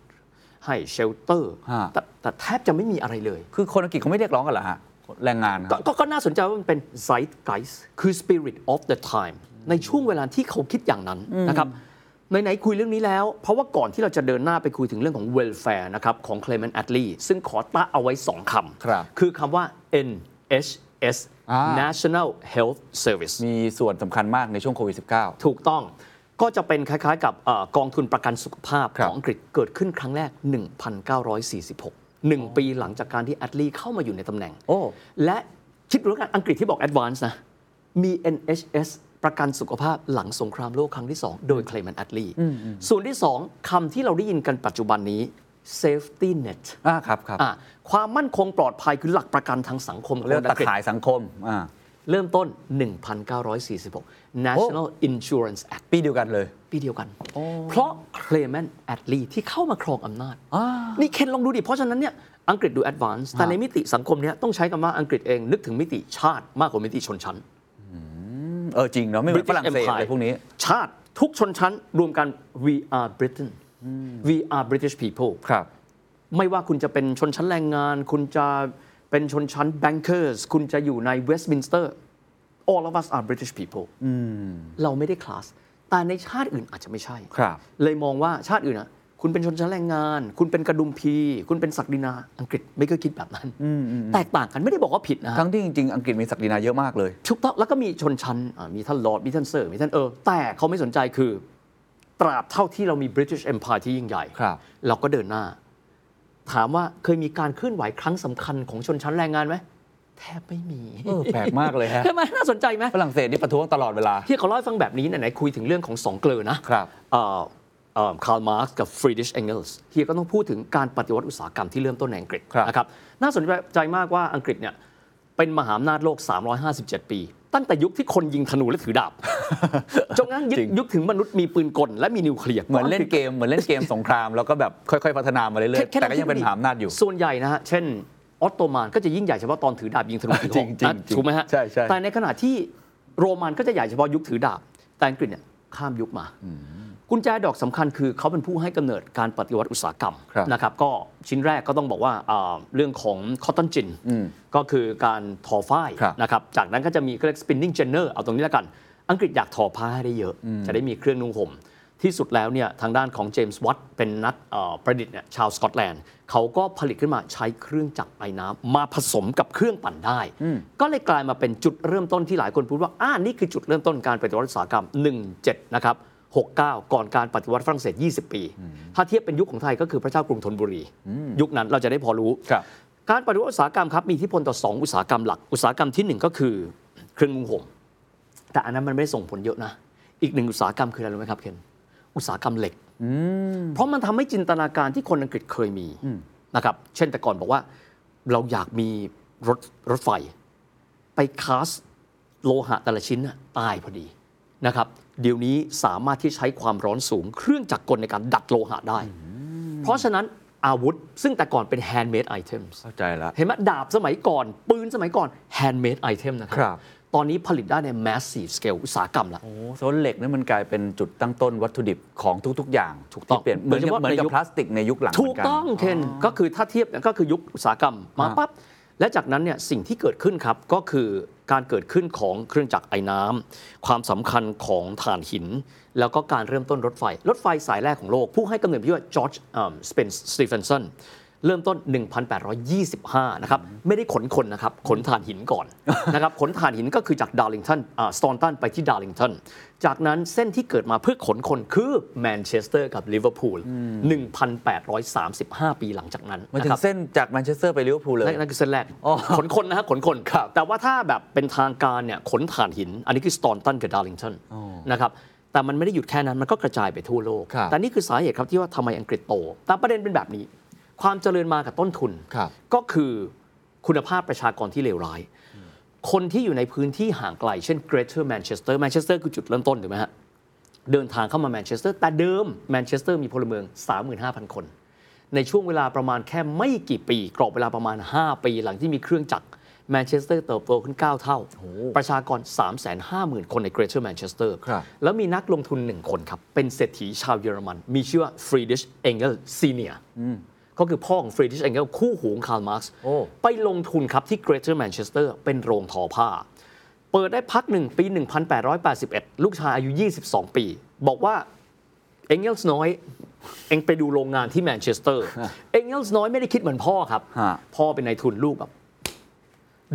[0.66, 4.78] ให้เชลเตอร์ฮะแต่แต่แทบจะไม่มีอะไรเลย คือคนอังกฤษเขาไม่เรียกร้องกันเหรอฮะ
[5.26, 9.36] แรงงานคก็รับ ก็ก็น่าสนใจว่ามันเป็น zeitgeist คือ spirit of the time
[9.70, 11.68] ในช่วงเวลาที่เขาคิดอย่างนั้นนะครับ
[12.30, 19.64] ไหนๆคุยเรื่องนี้แล้ว เพราะว่าก่อนที่เราจะเดินหน้าไปคุยถึงเรื่องของ welfare นะครับของ Clement Attlee ซึ่งขอตะเอาไว้สองคำครับคือคำว่า
[20.08, 21.18] NHS
[21.52, 25.84] อ่า National Health Service มีส่วนสำคัญมากในช่วงโควิด -19 ถูกต้อง
[26.42, 30.30] ก็จะเป็นคล้ายๆ กับเอ่อกองทุนประกันสุขภาพครัขบองอังกฤษเกิดขึ้นครั้งแรก
[31.18, 34.80] 1946 หนึ่งปีหลังจากการที่แอดลีเข้ามาอยู่ในตำแหน่ง โอ้
[35.26, 35.38] และ
[35.92, 37.34] คิดดูแล้วกันอังกฤษที่บอก Advance นะ
[38.04, 38.90] มี NHS
[39.24, 42.32] ประกันสุขภาพหลังสงครามโลกครั้งที่ 2 โดย Clement Attlee
[42.88, 45.22] ส่วนที่ 2คำที่เราได้ยินกันปัจจุบันนี้
[45.82, 47.52] safety net อ่าครับครับอะ
[47.92, 51.58] ความมั่นคงปลอดภัยคือหลักประกันทางสังคมของเรื่องคนตะอังกฤษ ข่ายสังคมอ่า
[52.10, 52.48] เริ่มต้น
[53.26, 57.08] 1946 National Insurance Act ปีเดียวกันเลย ปีเดียวกัน
[57.70, 60.36] เพราะเคลเมนต์แอตต์ลีที่เข้ามาครองอำนาจ
[61.02, 62.14] นี่เคนลองดูดิ เพราะฉะนั้นเนี่ย
[62.50, 67.38] อังกฤษดู advance แต่ในมิติสังคมเนี้ยต้องใช้คำว่าอังกฤษเองนึกถึงมิติชาติมากกว่ามิติชนชั้น
[68.76, 70.32] เออจริงเนาะไม่เหมือน British ฝรั่งเศส Empire อะไรพวกนี้
[70.66, 72.28] ชาติทุกชนชั้นรวมกัน
[72.66, 73.50] we are Britain
[74.30, 75.66] we are British people ครับ
[76.38, 78.48] ไม่ว่าคุณจะเป็นชนชั้นแรงงาน คุณจะ
[79.12, 81.86] เป็นชนชั้น bankers คุณจะอยู่ใน Westminster
[82.72, 83.86] all of us are British people
[84.84, 85.46] เราไม่ได้คลาส
[85.92, 88.90] แต่ในชาติอื่นอาจจะไม่ใช่ ครับ เลยมองว่าชาติอื่นอะ
[89.22, 91.16] คุณเป็นชนชั้นแรงงาน คุณเป็นกระดุมพี
[91.50, 93.48] คุณเป็นศักดินา อังกฤษไม่เคยคิดแบบนั้น
[94.14, 101.32] แตกต่างกันไม่ได้บอกว่าผิดนะฮะ ทั้งที่จริงๆ อังกฤษมีศักดินาเยอะมากเลยถูกต้องแล้วก็มีชนชั้นอ่ามีท่านลอร์ด มีท่านเซอร์ มีท่านเออ แต่เขาไม่สนใจคือ
[102.22, 104.58] ตราบเท่าที่เรามี British Empire ที่ยิ่งใหญ่ ครับ
[104.88, 105.44] เราก็เดินหน้า
[106.52, 109.56] ถามว่าเคยมีการเคลื่อนไหวครั้งสำคัญของชนชั้นแรงงานไหม
[110.22, 116.86] แทบไม่มีเออแปลกมากเลยฮะใช่ไหมน่าสนใจไหมฝรั่งเศสนี่ประท้วงตลอดเวลาที่เขาเล่าให้ฟังแบบนี้ไหนๆคุยถึงเรื่องของสองเกลอนะครับ
[118.26, 122.86] คาร์ลมาร์กกับฟรีดริชเองเกลส์เฮียก็ต้องพูดถึงการปฏิวัติอุตสาหกรรมที่เริ่มต้นในอังกฤษครับนะครับ
[123.22, 124.74] น่าสนใจมากว่าอังกฤษเนี่ย
[125.38, 126.18] เป็นมหาอำนาจโลก
[126.64, 127.20] 357 ปี
[127.56, 129.12] ตั้งแต่ยุคที่คนยิงธนูและถือดาบ
[130.18, 137.84] จนกระทั่งยุคจริงยุคถึงมนุษย์มีปืนกล และมีนิวเคลียร์เหมือนเล่นเกมเหมือนเล่นเกมสงครามแล้วก็แบบค่อยๆ พัฒนามาเรื่อยๆค่แต่ก็ยังเป็นมหาอำนาจอยู่ส่วนใหญ่นะฮะเช่น
[138.42, 142.56] ออตโตมันก็จะยิ่งใหญ่เฉพาะตอนถือดาบยิงธนูถือหอกจริงๆนะจริงถูกไหมฮะใช่ใช่แต่ในขณะที่
[143.20, 144.60] โรมันก็จะใหญ่เฉพาะยุคถือดาบ
[144.98, 145.44] แต่อังกฤษเนี่ย
[145.76, 146.26] ข้ามยุคมา
[147.10, 150.90] กุญแจดอกสำคัญคือเขาเป็นผู้ให้กำเนิดการปฏิวัติอุตสาหกรรมครับนะครับก็
[151.28, 153.88] ชิ้นแรกก็ต้องบอกว่าอ่าเรื่องของคอตตอนจิน
[154.56, 158.66] ก็คือการทอฝ้ายครับนะครับจากนั้นก็จะมีก็เรียก spinning jenner เอาตรงนี้แล้วกัน
[159.10, 160.34] อังกฤษอยากทอผ้าให้ได้เยอะ
[160.66, 161.52] จะได้มีเครื่องนุ่งห่ม
[162.04, 170.20] ที่สุดแล้วเนี่ยทางด้านของเจมส์วัตเป็นนักเอ่อประดิษฐ์เนี่ยชาวสกอตแลนด์ เขาก็ผลิตขึ้นมาใช้เครื่องจักรไอ้น้ำมาผสมกับเครื่องปั่นได้
[170.82, 174.86] ก็เลยกลายมาเป็นจุดเริ่มต้นที่หลายคนพูดว่าอ่านี่คือจุดเริ่มต้นการปฏิวัติอุตสาหกรรม
[175.30, 175.96] 17 นะครับ
[176.44, 178.44] 69 ก่อนการปฏิวัติฝรั่งเศส 20 ปี
[178.96, 180.82] ถ้าเทียบเป็นยุคของไทยก็คือพระเจ้ากรุงธนบุรี
[181.42, 182.64] ยุคนั้นเราจะได้พอรู้ครับ
[183.10, 186.54] การปฏิวัติอุตสาหกรรมครับมีอิทธิพลต่อ 2 อุตสาหกรรมหลัก อุตสาหกรรมที่ 1 ก็คือ
[187.16, 187.64] เครื่องนุ่งห่ม
[188.54, 189.72] แต่อันนั้นมันไม่ได้ส่งผลเยอะนะ
[190.22, 191.56] อีกหนึ่งอุตสาหกรรมคืออะไรรู้ไหมครับเคน
[192.16, 192.74] อุตสาหกรรมเหล็ก
[193.76, 195.88] เพราะมันทำให้จินตนาการที่คนอังกฤษเคยมี
[196.56, 197.62] นะครับ เช่นแต่ก่อนบอกว่า
[198.32, 198.90] เราอยากมี
[199.48, 199.60] รถ
[199.92, 200.10] รถไฟ
[201.16, 201.70] ไปคาส
[202.46, 204.06] โลหะแต่ละชิ้นน่ะตายพอดี
[204.66, 204.88] นะครับ
[205.22, 209.00] เดี๋ยวนี้สามารถที่ใช้ความร้อนสูง เครื่องจักรกลในการดัดโลหะได้
[209.84, 210.26] เพราะฉะนั้น
[210.68, 215.28] อาวุธ ซึ่งแต่ก่อนเป็น handmade items เข้าใจแล้วเห็นไหมดาบสมัยก่อน ปืนสมัยก่อน
[215.58, 216.78] handmade item นะคครัรับ
[217.16, 228.50] ตอนนี้ผลิตได้ใน massive scale อุตสาหกรรมแล้วโอ้โซนเหล็กนี่มันกลายเป็นจุดตั้งต้นวัตถุดิบของทุก ๆ อย่างถูกต้องที่เปลี่ยนเหมือนกับโดยเฉพาะเหมือนกับในยุคพลาสติกในยุคหลังถูกต้องหมืนนเคนก็คือถ้าเทียบก็คือยุคอุตสาหกรรมมาฮะปั๊บ
[229.00, 231.08] และจากนั้นเนี่ยสิ่งที่เกิดขึ้นครับก็คือ
[231.52, 235.46] การเกิดขึ้นของเครื่องจักรไอน้ำความสำคัญของถ่านหิน
[236.00, 239.32] แล้วก็การเริ่มต้นรถไฟ รถไฟสายแรกของโลก ผู้ให้กำเนิดชื่อว่าจอร์จ
[239.90, 240.84] สเปนสตีเฟนสัน
[241.46, 241.78] เริ่มต้น
[242.60, 245.66] 1825 นะครับ ไม่ได้ขนคนนะครับ ขนถ่านหินก่อน
[246.14, 247.80] นะครับ ขนถ่านหินก็คือจากดาร์ลิงตัน
[248.18, 249.32] สต็อกตันไปที่ดาร์ลิงตัน
[249.86, 253.58] จากนั้นเส้นที่เกิดมาเพื่อขนคนคือแมนเชสเตอร์กับลิเวอร์พูล
[254.70, 260.18] 1830 5 ปีหลังจากนั้นมาถึนะครับเส้นจากแมนเชสเตอร์ไปลิเวอร์พูลเลย นั่นนั่นคือเส้นแรกอ๋อขนคนนะฮะขนคน
[260.56, 264.34] แต่ว่าถ้าแบบเป็นทางการเนี่ยขนถ่านหิน อันนี้คือสต็อกตันกับดาร์ลิงตัน
[264.92, 265.12] นะครับ
[265.54, 269.34] แต่มันไม่ได้หยุดแค่นั้น มันก็กระจายไปทั่วโลกครับแต่นี่คือสาเหตุครับที่ว่าทำไมอังกฤษโต
[269.66, 270.44] แต่ประเด็นเป็นแบบนี้
[271.02, 273.12] ความเจริญมากับต้นทุนครับก็คือ
[273.88, 275.20] คุณภาพประชากรที่เลวร้าย
[276.12, 280.12] คนที่อยู่ในพื้นที่ห่างไกล เช่น Greater Manchester Manchester คือจุดเริ่มต้นถูกไหมฮะ
[280.92, 283.64] เดินทางเข้ามาแมนเชสเตอร์ แต่เดิมแมนเชสเตอร์มีพลเมือง
[284.10, 284.66] 35,000 คน
[285.36, 289.48] ในช่วงเวลาประมาณแค่ไม่กี่ปี กรอบเวลาประมาณ 5 ปีหลังที่มีเครื่องจักร
[289.92, 291.38] แมนเชสเตอร์เติบโตขึ้น 9 เท่า
[291.98, 292.40] ประชากร
[292.96, 299.94] 350,000 คนใน Greater Manchester ครับแล้วมีนักลงทุนหนึ่งคนครับ เป็นเศรษฐีชาวเยอรมัน มีชื่อว่าฟรีดริชเองเกลส์ senior
[300.82, 306.28] ก็คือพ่อของฟรีดริชเองเกลส์คู่หูของคาร์ลมาร์กซ์โอ้ไปลงทุนครับที่ Greater Manchester เป็นโรงทอผ้า
[307.12, 308.06] เปิดได้พักหนึ่งปี
[308.74, 309.90] 1881 ลูกชายอายุ
[310.24, 310.66] 22 ปี
[311.08, 311.36] บอกว่า
[312.28, 312.88] เอ็งเกลส์น้อย
[313.70, 315.26] เอ็งไปดูโรงงานที่แมนเชสเตอร์
[315.72, 318.72] เอ็งเกลส์น้อยไม่ได้คิดเหมือนพ่อครับฮะพ่อเป็นนายทุนลูกแบบ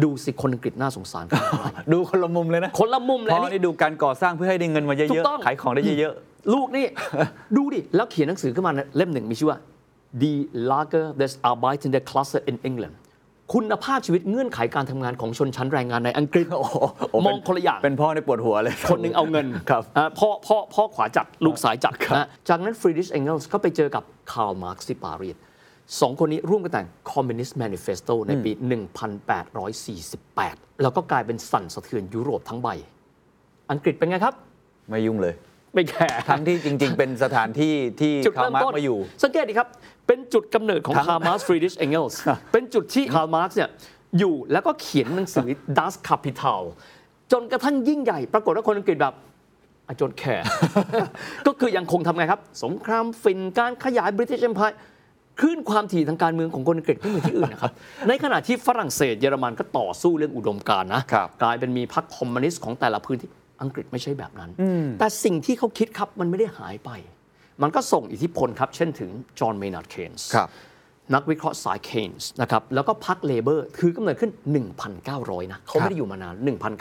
[0.03, 6.15] ดูสิคนอังกฤษน่าสงสารขนาดไหนดูคนละมุมเลยนะ คนละมุมเลย พ่อนี่นี่ดูการก่อสร้างเพื่อให้ได้เงินมาเยอะ ถูกต้องๆขายของได้เยอะ
[6.55, 6.87] ลูกนี่
[7.57, 9.59] ดูดิ แล้วเขียนหนังสือขึ้นมาเล่มหนึ่งมีชื่อว่า
[10.23, 12.97] Die Lage der arbeitenden Klasse in England
[13.55, 25.37] คุณภาพชีวิตเงื่อนไขการทำงานของชนชั้นแรงงานในอังกฤษโอ้โหมองคนละอย่างๆเป็นพ่อนี่ปวดหัวเลย คนหนึ่งเอาเงินครับอ่าพ่อพ่อพ่อขวาจัดลูกซ้ายจัดนะจากนั้นฟรีดริชเองเกลส์ก็ไปเจอกับคาร์ลมาร์กซ์ที่ปารีส
[26.01, 28.53] สองคนนี้ร่วมกันแต่ง Communist Manifesto ในปี
[29.87, 32.69] 1848 แล้วก็กลายเป็นสั่นสะเทือนยุโรปทั้งใบ
[33.71, 34.35] อังกฤษเป็นไงครับ
[34.89, 35.35] ไม่ยุ่งเลย
[35.75, 39.69] ไม่แคร์ทั้งที่จริง ๆ เป็นสถานที่ที่จุดคาร์เริ่มต้น คาร์ลมาร์กซ์มาอยู่ สังเกตดีครับ
[40.07, 42.19] เป็นจุดกำเนิดของทั้งคาร์ลมาร์กซ์ฟรีดริชเองเกลส์
[42.53, 43.71] เป็นจุดที่คาร์ลมาร์กซ์เนี่ย
[44.19, 46.63] อยู่แล้วก็เขียนหนังสือ Das Kapital
[47.33, 49.15] จนกระทั่งยิ่งใหญ่ ปรากฏว่าคนอังกฤษแบบ
[49.87, 50.47] I don't care
[51.47, 54.77] ก็คือยังคงทำไงครับ สงครามฝิ่นการขยาย British Empire
[55.41, 57.73] คลื่นความถี่ทางการเมืองของคนอังกฤษไม่เหมือนที่อื่นนะครับ
[58.09, 63.29] ในขณะที่ฝรั่งเศสเยอรมันก็ต่อสู้เรื่องอุดมการณ์นะครับกลายเป็นมีพรรคคอมมิวนิสต์ของแต่ละพื้นที่
[63.63, 64.51] อังกฤษไม่ใช่แบบนั้น
[65.01, 66.91] แต่สิ่งที่เขาคิดครับมันไม่ได้หายไป
[67.63, 70.49] มันก็ส่งอิทธิพลครับ เช่นถึงจอห์นเมนาร์ดเคนส์ครับ
[71.15, 74.31] นักวิเคราะห์สายเคนส์นะครับแล้วก็พรรค Labour ถือกำเนิดขึ้น
[74.93, 76.35] 1,900 นะเขาไม่ได้อยู่มานาน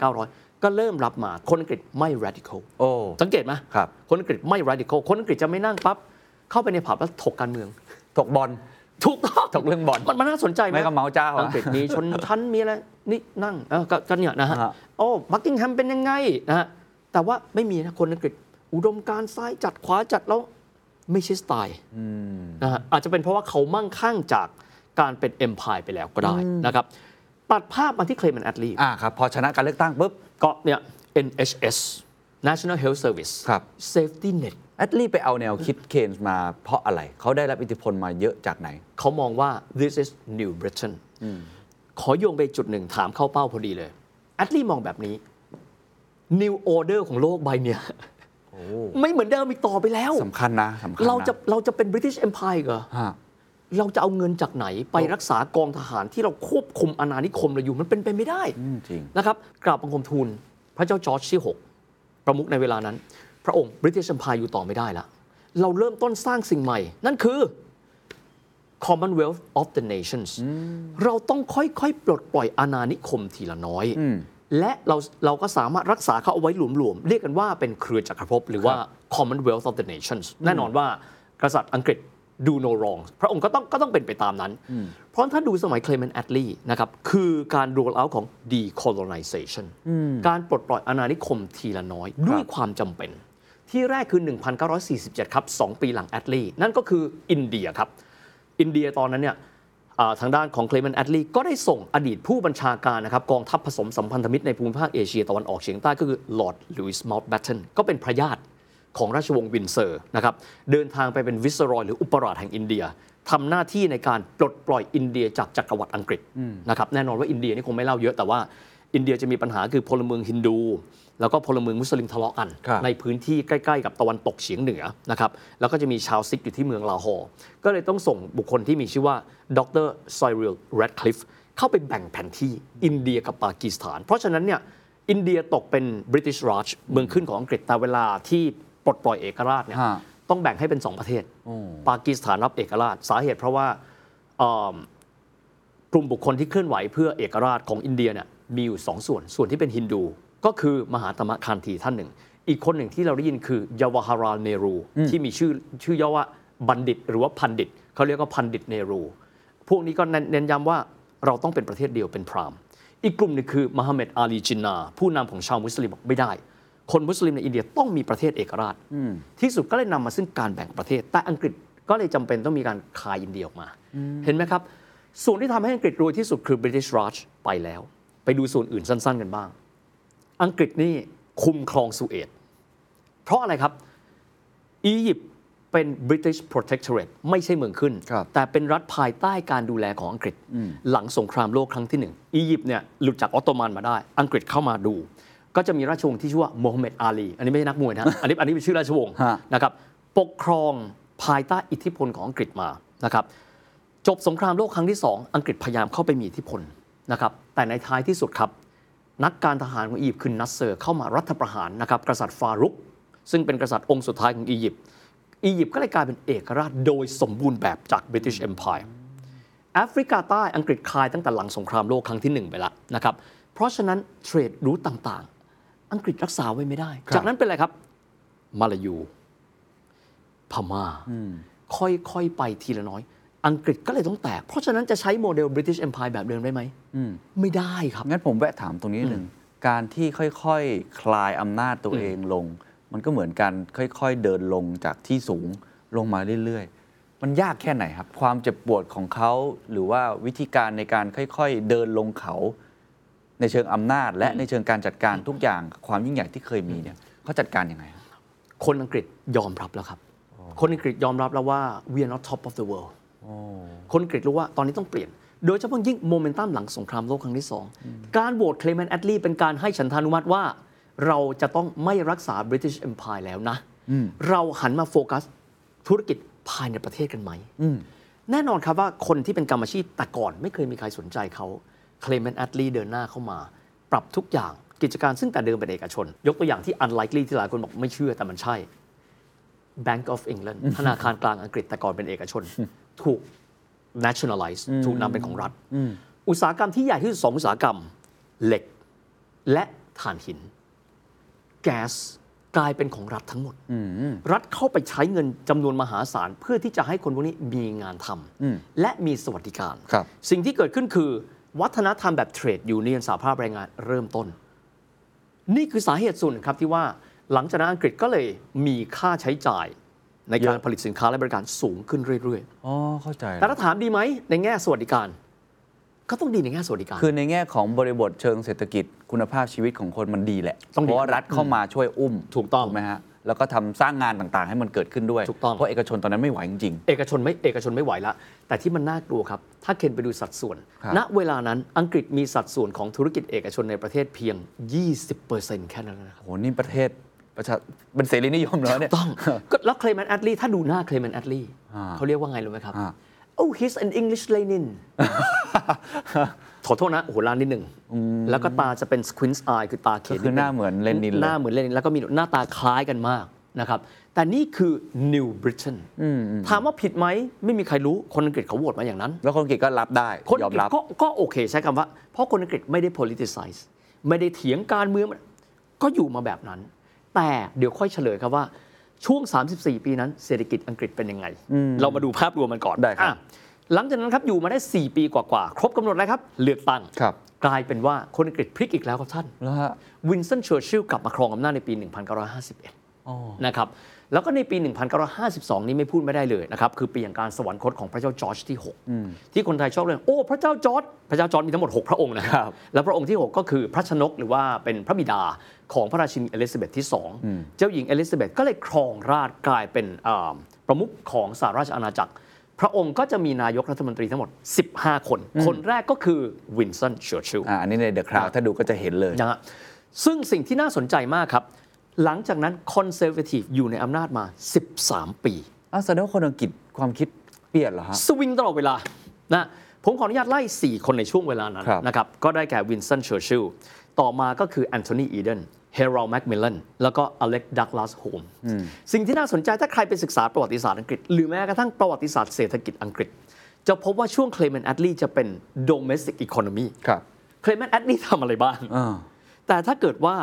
[0.08, 2.90] 1,900 ก็เริ่มรับมาคนอังกฤษไม่ radical โอ้
[3.22, 5.96] สังเกตไหมครับคนอังกฤษไม่ radical คนอังกฤษจะไม่นั่งปั๊บ
[6.50, 7.68] เข้าไปในผับแล้วถกการเมือง
[8.18, 8.50] ถกบอล
[9.04, 12.72] ถูกต้องถกเรื่องบอลมันมันน่าสนใจไหมไม่ก็เมาเจ้าอะอังกฤษมีชนชั้นมีอะไร
[13.10, 16.12] นี่นั่งเออก็ก็เนี่ยนะฮะฮะโอ้บักกิงแฮมเป็นยังไง
[16.48, 16.66] นะฮะ
[17.12, 18.32] แต่ว่าไม่มีนะคนอังกฤษ
[18.74, 20.40] อุดมการณ์ซ้ายจัดขวาจัดแล้ว
[21.12, 21.78] ไม่ใช่สไตล์
[22.62, 24.48] นะฮะอาจจะเป็นเพราะว่าเขามั่งคั่งจาก
[25.00, 26.84] การเป็น Empire ไปแล้วก็ได้นะครับ
[27.50, 30.80] ตัดภาพมาที่เคลม a นแอดลีอ่าครับ พอชนะการเลือกตั้งปุ๊บก็เนี่ย
[31.26, 31.78] NHS
[32.48, 33.62] National Health Service ครับ
[33.94, 40.94] Safety Net แอตต์ลีไปเอาแนวคิดเคนส์มาเพราะอะไร เขาได้รับอิทธิพลมาเยอะจากไหน เขามองว่า this is New Britain
[42.00, 43.90] ขอโยงไปจุดหนึ่งถามเข้าเป้าพอดีเลย
[44.36, 45.14] แอตต์ลีมองแบบนี้
[46.40, 47.80] New Order ของโลกใบเนี้ย
[49.00, 53.12] ไม่เหมือนเดิมอีกต่อไปแล้วสำคัญนะสำคัญนะ เราจะเราจะเป็น British Empire เหรอฮะ
[53.78, 60.28] เราจะเอาเงินจากไหนไปรักษากองทหารที่เราควบคุมอาณานิคมเราอยู่มันเป็นไปไม่ได้อืมจริงนะครับกราบบังคมทูล
[60.76, 61.40] พระเจ้าจอร์จที่
[61.82, 62.96] 6 ประมุขในเวลานั้น
[63.44, 65.06] พระองค์ British Empire อยู่ต่อไม่ได้แล้ว
[65.60, 67.40] เราเริ่มต้นสร้างสิ่งใหม่ นั่นคือ
[68.86, 70.30] Commonwealth of the Nations
[71.04, 73.86] เราต้องค่อยๆ ปลดปล่อยอาณานิคมทีละน้อย
[74.58, 78.74] และเราเราก็สามารถรักษาเขาเอาไว้หลวมๆ เรียกกันว่าเป็นเครือจักรภพหรือว่า
[79.16, 80.86] Commonwealth of the Nations แน่นอนว่า
[81.42, 81.98] กษัตริย์อังกฤษ
[82.46, 84.52] do no wrong พระองค์ก็ต้องก็ต้องเป็นไปตามนั้น
[85.10, 89.66] เพราะถ้าดูสมัย Clement Attlee นะครับ คือการ roll out ของ decolonization
[90.26, 93.10] การปลดปล่อยอาณานิคมทีละน้อย ด้วยความจำเป็น
[93.70, 94.22] ที่แรกคือ
[94.76, 97.88] 1947 ครับ 2 ปีหลังแอตต์ลีนั่นก็คืออินเดียครับ
[98.60, 99.42] อินเดียตอนนั้นเนี่ยอ่า
[100.20, 108.40] ทางด้านของเคล m มนแอดลีย์ก็ได้ส่งอดีตผู้บัญชาการนะครับกองทัพผสมสัมพันธมิตรในภูมิภาคเอเชียตะวันออกเฉียงใต้ก็คือลอร์ดลุยส์ม u ล t แบตเทนก็เป็นพระญาติ
[108.98, 110.34] ของราชวงศ์วินด์เซอร์นะครับ
[110.70, 112.84] เดินทางไปเป็น viceroy หรืออุปราชแห่งอินเดีย
[113.30, 116.20] ทำหน้าที่ในการปลดปล่อยอินเดียจากจักรวรรดิอังกฤษ
[116.70, 118.38] นะครับแน่นอนว่าอินเดียนี่คงไม่เล่าเยอะแต่ว่า
[118.94, 120.58] อินเดียจะมีปัญหาคือพลเมืองฮินดู
[121.20, 127.26] แล้วก็พลเมืองมุสลิมทะเลาะกัน ครับในพื้นที่ใกล้ ๆ กับตะวันตกเฉียงเหนือนะครับแล้วก็จะมีชาวซิกข์อยู่ที่เมืองลาฮอร์
[127.64, 129.16] ก็เลยต้องส่งบุคคลที่มีชื่อว่า
[129.58, 131.16] ดรไซริลแรดคลิฟ
[131.56, 132.52] เข้าไปแบ่งแผนที่
[132.84, 134.60] อินเดียกับปากีสถาน เพราะฉะนั้นเนี่ย
[135.10, 138.42] อินเดียตกเป็นบริ t ิชราชเมืองขึ้นของอังกฤษแต่เวลาที่
[138.84, 139.98] ปลดปล่อยเอกราชเนี่ยฮะ
[140.30, 141.22] ต้องแบ่งให้เป็นสองประเทศ
[141.88, 143.66] ปากีสถานรับเอกราช สาเหตุเพราะว่า
[144.38, 144.74] เอิ่ม
[145.92, 148.26] กลุ่มบุคคลที่เคลื่อนไหวเพื่อเอกราชของอินเดียเนี่ย
[148.56, 150.02] มีอยู่สองส่วน ส่วนที่เป็นฮินดู
[150.44, 152.10] ก็คือมหาตมะคานธีท่านหนึ่ง
[152.48, 154.74] อีกคนหนึ่งที่เราได้ยินคือยาวาฮาราเนรู
[155.08, 155.50] ที่มีชื่อ
[155.84, 156.24] ชื่อย่อว่า
[156.68, 159.02] บัณฑิต หรือว่าพันดิตเขาเรียกว่าพันดิตเนรู
[159.68, 160.78] พวกนี้ก็เน้นเน้นย้ำว่า
[161.26, 162.56] เราต้องเป็นประเทศเดียวเป็นพราหมณ์
[163.04, 166.30] อีกกลุ่มหนึงคือมหาเมดอาลีจินนา ผู้นำของชาวมุสลิมบอกไม่ได้
[166.92, 168.74] คนมุสลิมในอินเดียต้องมีประเทศเอกราช
[169.40, 171.52] ที่สุดก็เลยนำมาซึ่งการแบ่งประเทศ แต่อังกฤษ
[171.88, 173.68] ก็เลยจำเป็นต้องมีการคายอินเดียออกมา
[174.24, 174.62] เห็นไหมครับ
[175.24, 177.80] ส่วนที่ทำให้อังกฤษรวยที่สุดคือ British Raj ไปแล้ว
[178.24, 179.48] ไปดูส่วนอื่นสั้น ๆ กันบ้าง
[180.42, 180.92] อังกฤษนี่
[181.42, 182.28] คุมครองสุเอต
[183.24, 183.72] เพราะอะไรครับ
[184.86, 185.28] อียิปต์
[185.72, 190.34] เป็น British Protectorate ไม่ใช่เมืองขึ้นครับแต่เป็นรัฐภายใต้การดูแลของอังกฤษ
[190.90, 194.94] หลังสงครามโลกครั้งที่หนึ่งอียิปต์เนี่ยหลุดจากออตโตมันมาได้ อังกฤษเข้ามาดู
[195.56, 199.72] ก็จะมีราชวงศ์ที่ชื่อว่าโมฮัมเหม็ดอาลี อันนี้ไม่ใช่นักมวยนะอันนี้อันนี้เป็นชื่อราชวงศ์ฮะนะครับ
[200.18, 200.72] ปกครอง
[201.24, 202.68] ภายใต้อิทธิพลของอังกฤษมา
[203.04, 203.24] นะครับ
[204.06, 206.60] จบสงครามโลกครั้งที่สองอังกฤษพยายามเข้าไปมีอิทธิพล
[207.12, 208.50] นะครับแต่ในท้ายที่สุดครับ
[209.24, 212.74] นักการทหารของอียิปต์คือนัสเซอร์เข้ามารัฐประหารนะครับกษัตริย์ฟารุก
[213.30, 214.80] ซึ่งเป็นกษัตริย์องค์สุดท้ายของอียิปต์
[215.44, 218.84] อียิปต์ก็เลยกลายเป็นเอกราชโดยสมบูรณ์แบบจาก British Empire
[219.74, 223.14] แอฟริกาใต้อังกฤษคลายตั้งแต่หลังสงครามโลกครั้งที่หนึ่งไปแล้วนะครับ
[223.54, 227.70] เพราะฉะนั้นเทรดรูทต่างๆ อังกฤษรักษาไว้ไม่ได้ครับจากนั้นเป็นอะไรครับ
[228.60, 228.96] มาลายู
[230.52, 230.84] พม่า
[231.76, 233.02] ค่อยๆไปทีละน้อย
[233.46, 236.60] อังกฤษก็เลยต้องแตก เพราะฉะนั้นจะใช้โมเดล British Empire แบบเดิมได้ไหม
[237.40, 239.24] ไม่ได้ครับ งั้นผมแวะถามตรงนี้นิดหนึ่ง
[239.68, 242.44] การที่ค่อยๆคลายอำนาจตัวเองลง
[242.92, 245.48] มันก็เหมือนการค่อยๆ เดินลงจากที่สูง
[245.96, 249.32] ลงมาเรื่อยๆ มันยากแค่ไหนครับ ความเจ็บปวดของเขา
[249.70, 252.34] หรือว่าวิธีการในการค่อยๆ เดินลงเขา
[253.40, 258.04] ในเชิงอำนาจ และในเชิงการจัดการทุกอย่าง ความยิ่งใหญ่ที่เคยมีเนี่ยเขาจัดการยังไงครับ
[258.64, 259.04] คนอังกฤษ
[259.36, 259.98] ยอมรับแล้วครับ
[260.60, 261.60] คนอังกฤษยอมรับแล้วว่า
[261.92, 262.90] we are not top of the world
[263.92, 265.08] คนอังกฤษรู้ว่าตอนนี้ต้องเปลี่ยน
[265.46, 267.64] โดยเฉพาะยิ่งโมเมนตัมหลังสงครามโลกครั้งที่สอง
[268.16, 270.42] การโหวตเคลเมนแอดลีเป็นการให้ฉันทานุมัติว่า
[271.06, 273.56] เราจะต้องไม่รักษา British Empire แล้วนะ
[274.28, 275.22] เราหันมาโฟกัส
[275.88, 276.16] ธุรกิจ
[276.50, 277.30] ภายในประเทศกันไหม
[278.30, 281.46] แน่นอนครับว่าคนที่เป็นกรรมาชีพแต่ก่อนไม่เคยมีใครสนใจเขา
[282.02, 283.38] เคลเมนต์แอตต์ลีเดินหน้าเข้ามา
[283.92, 288.56] ปรับทุกอย่างกิจการซึ่งแต่เดิมเป็นเอกชน ยกตัวอย่างที่ unlikely ที่หลายคนบอกไม่เชื่อแต่มันใช่
[289.86, 292.42] Bank of England ธนาคารกลางอังกฤษแต่ก่อนเป็นเอกชน
[293.04, 293.20] ถูก
[294.06, 295.52] nationalize ถูกนำเป็นของรัฐ
[296.28, 297.76] อุตสาหกรรมที่ใหญ่ที่สุดสองอุตสาหกรรม
[298.44, 298.64] เหล็ก
[299.52, 299.64] และ
[300.00, 300.38] ถ่านหิน
[301.64, 301.92] แก๊ส
[302.56, 303.54] กลายเป็นของรัฐทั้งหมด
[304.32, 311.10] รัฐเข้าไปใช้เงินจำนวนมหาศาล เพื่อที่จะให้คนพวกนี้มีงานทำและมีสวัสดิการครับสิ่งที่เกิดขึ้นคือ
[311.60, 314.26] วัฒนธรรมแบบ trade union สหภาพแรงงานเริ่มต้น
[315.56, 316.84] นี่คือสาเหตุส่วนหนึ่งครับที่ว่า
[317.32, 318.26] หลังจากนั้นอังกฤษก็เลย
[318.66, 319.66] มีค่าใช้จ่าย
[320.30, 325.08] ในการเยอะผลิตสินค้าและบริการสูงขึ้นเรื่อยอ๋อ เข้าใจๆแต่ถ้าถามดีไหมในแง่สวัสดิการ
[326.10, 338.12] ก็ต้องดีในแง่สวัสดิการ คือในแง่ของบริบทเชิงเศรษฐกิจคุณภาพชีวิตของคนมันดีแหละต้องดีเพราะว่ารัฐเข้ามาช่วยอุ้ม ถูกต้องไหมฮะ แล้วก็ทำสร้างงานต่างๆ ให้มันเกิดขึ้นด้วย ถูกต้อง เพราะเอกชนตอนนั้นไม่ไหวจริงเอกชนไม่เอกชนไม่ไหวละ
[338.48, 344.36] แต่ที่มันน่ากลัวครับ ถ้าเคนไปดูสัดส่วนครับณเวลานั้นอังกฤษมีสัดส่วนของธุรกิจเอกชนในประเทศเพียง
[345.02, 346.88] 20%แค่นั้นนะครับโห นี่ประเทศ
[347.36, 347.54] ประชา
[347.96, 349.08] เป็นเสรีนิยมแล้วเนี่ยต้อง
[349.52, 351.42] ก็แล้วเคล m มนแอดลีถ้าดูหน้าเคล m มนแอดลี
[351.74, 352.88] อ่าเขาเรียกว่าไงรู้ไหมครับอ่า
[353.40, 354.64] oh he's an English Lenin
[356.66, 357.64] ขอโทษนะโอ้โหล้านนิดหนึ่ง
[358.30, 363.24] แล้วก็ตาจะเป็น squint eye คือตาเขีก็ยนคือหน้าเหมือนเลนินเลยหน้าเหมือนเลนิน แล้วก็มีหน้าตาคล้ายกันมาก
[363.60, 363.80] นะครับ
[364.14, 364.72] แต่นี่คือ
[365.14, 365.76] New Britain
[366.48, 367.06] ถามว่าผิดไหม
[367.44, 373.58] ไม่มีใครรู้ คนอังกฤษเขาโหวตมาอย่างนั้น แล้วคนอังกฤษก็รับได้ คนยอัองมกฤษรับก็ก็โอเคใช้คำว่า เพราะคนอังกฤษไม่ได้ politicize
[374.08, 375.06] ไม่ได้เถียงการเมือง
[375.82, 376.60] ก็อยู่มาแบบนั้น
[377.16, 378.44] แต่เดี๋ยวค่อยเฉลยครับว่า
[379.06, 379.22] ช่วง
[379.54, 381.26] 34 ปีนั้นเศรษฐกิจอังกฤษเป็นยังไง
[381.80, 383.16] เรามาดูภาพรวมมันก่อนได้ครับอะ
[383.74, 389.72] หลังจากนั้นครับอยู่มาได้ 4 ปีกว่าๆ ครบกำหนดแล้วครับ เลือกตั้งครับกลายเป็นว่าคนอังกฤษพลิกอีกแล้วครับท่านแล้วฮะ
[390.08, 391.72] วินสตันเชอร์ชิลล์กลับมาครองอำนาจในปี
[392.40, 393.68] 1951อ๋อนะครับ
[394.12, 394.56] แล้วก็ในปี
[395.12, 398.58] 1952 นี้ไม่พูดไม่ได้เลยนะครับ คือปีแห่งการสวรรคตของพระเจ้าจอร์จที่
[398.96, 405.20] 6 ที่คนไทยชอบเรียกโอ้พระเจ้าจอร์จพระเจ้าจอร์จมีทั้งหมด 6 พระองค์นะคครัรับบแล้วพระองค์ที่ 6 ก็คือพระชนกหรือว่าเป็นพระบิดา
[405.74, 406.86] ของพระราชินีเอลิซาเบธที่
[407.20, 410.32] 2 เจ้าหญิงเอลิซาเบธก็เลยครองราชย์กลายเป็นอ่า
[410.66, 412.12] ประมุขของสหราชอาณาจักร
[412.60, 414.30] พระองค์ก็จะมีนายกรัฐมนตรีทั้งหมด
[414.68, 416.20] 15 คน คนแรกก็คือ
[416.58, 419.38] วินสตันเชอร์ชิลล์อ่าอันนี้ใน The Crown ถ้าดูก็จะเห็นเลยนะฮะ
[420.04, 421.44] ซึ่งสิ่งที่น่าสนใจมากครับ
[422.04, 424.24] หลังจากนั้น Conservative อยู่ในอำนาจมา
[424.74, 425.34] 13 ปี
[425.72, 427.08] อ้าวแสดงว่าคนอังกฤษความคิด
[427.50, 428.74] เปลี่ยนเหรอฮะ สวิงตลอดเวลา
[429.34, 429.44] นะ
[429.84, 433.52] ผมขออนุญาตไล่ 4 คนในช่วงเวลานั้นครับ นะครับ ก็ได้แก่วินสตันเชอร์ชิลล์
[434.00, 435.40] ต่อมาก็คือแอนโทนีอีเดน
[435.74, 438.20] แฮโรลด์แมคมิลลันแล้วก็อเล็กดักลาสโฮม
[438.92, 443.08] สิ่งที่น่าสนใจถ้าใครไปศึกษาประวัติศาสตร์อังกฤษ หรือแม้กระทั่งประวัติศาสตร์เศรษฐกิจอังกฤษ
[443.68, 445.28] จะพบว่าช่วงเคล m มนแอดลีจะเป็น
[445.70, 447.02] domestic economy ครับ
[447.42, 448.94] เคล m มนแอดลีทำอะไรบ้างอ่า
[449.46, 450.16] แต่ถ้าเกิดว่า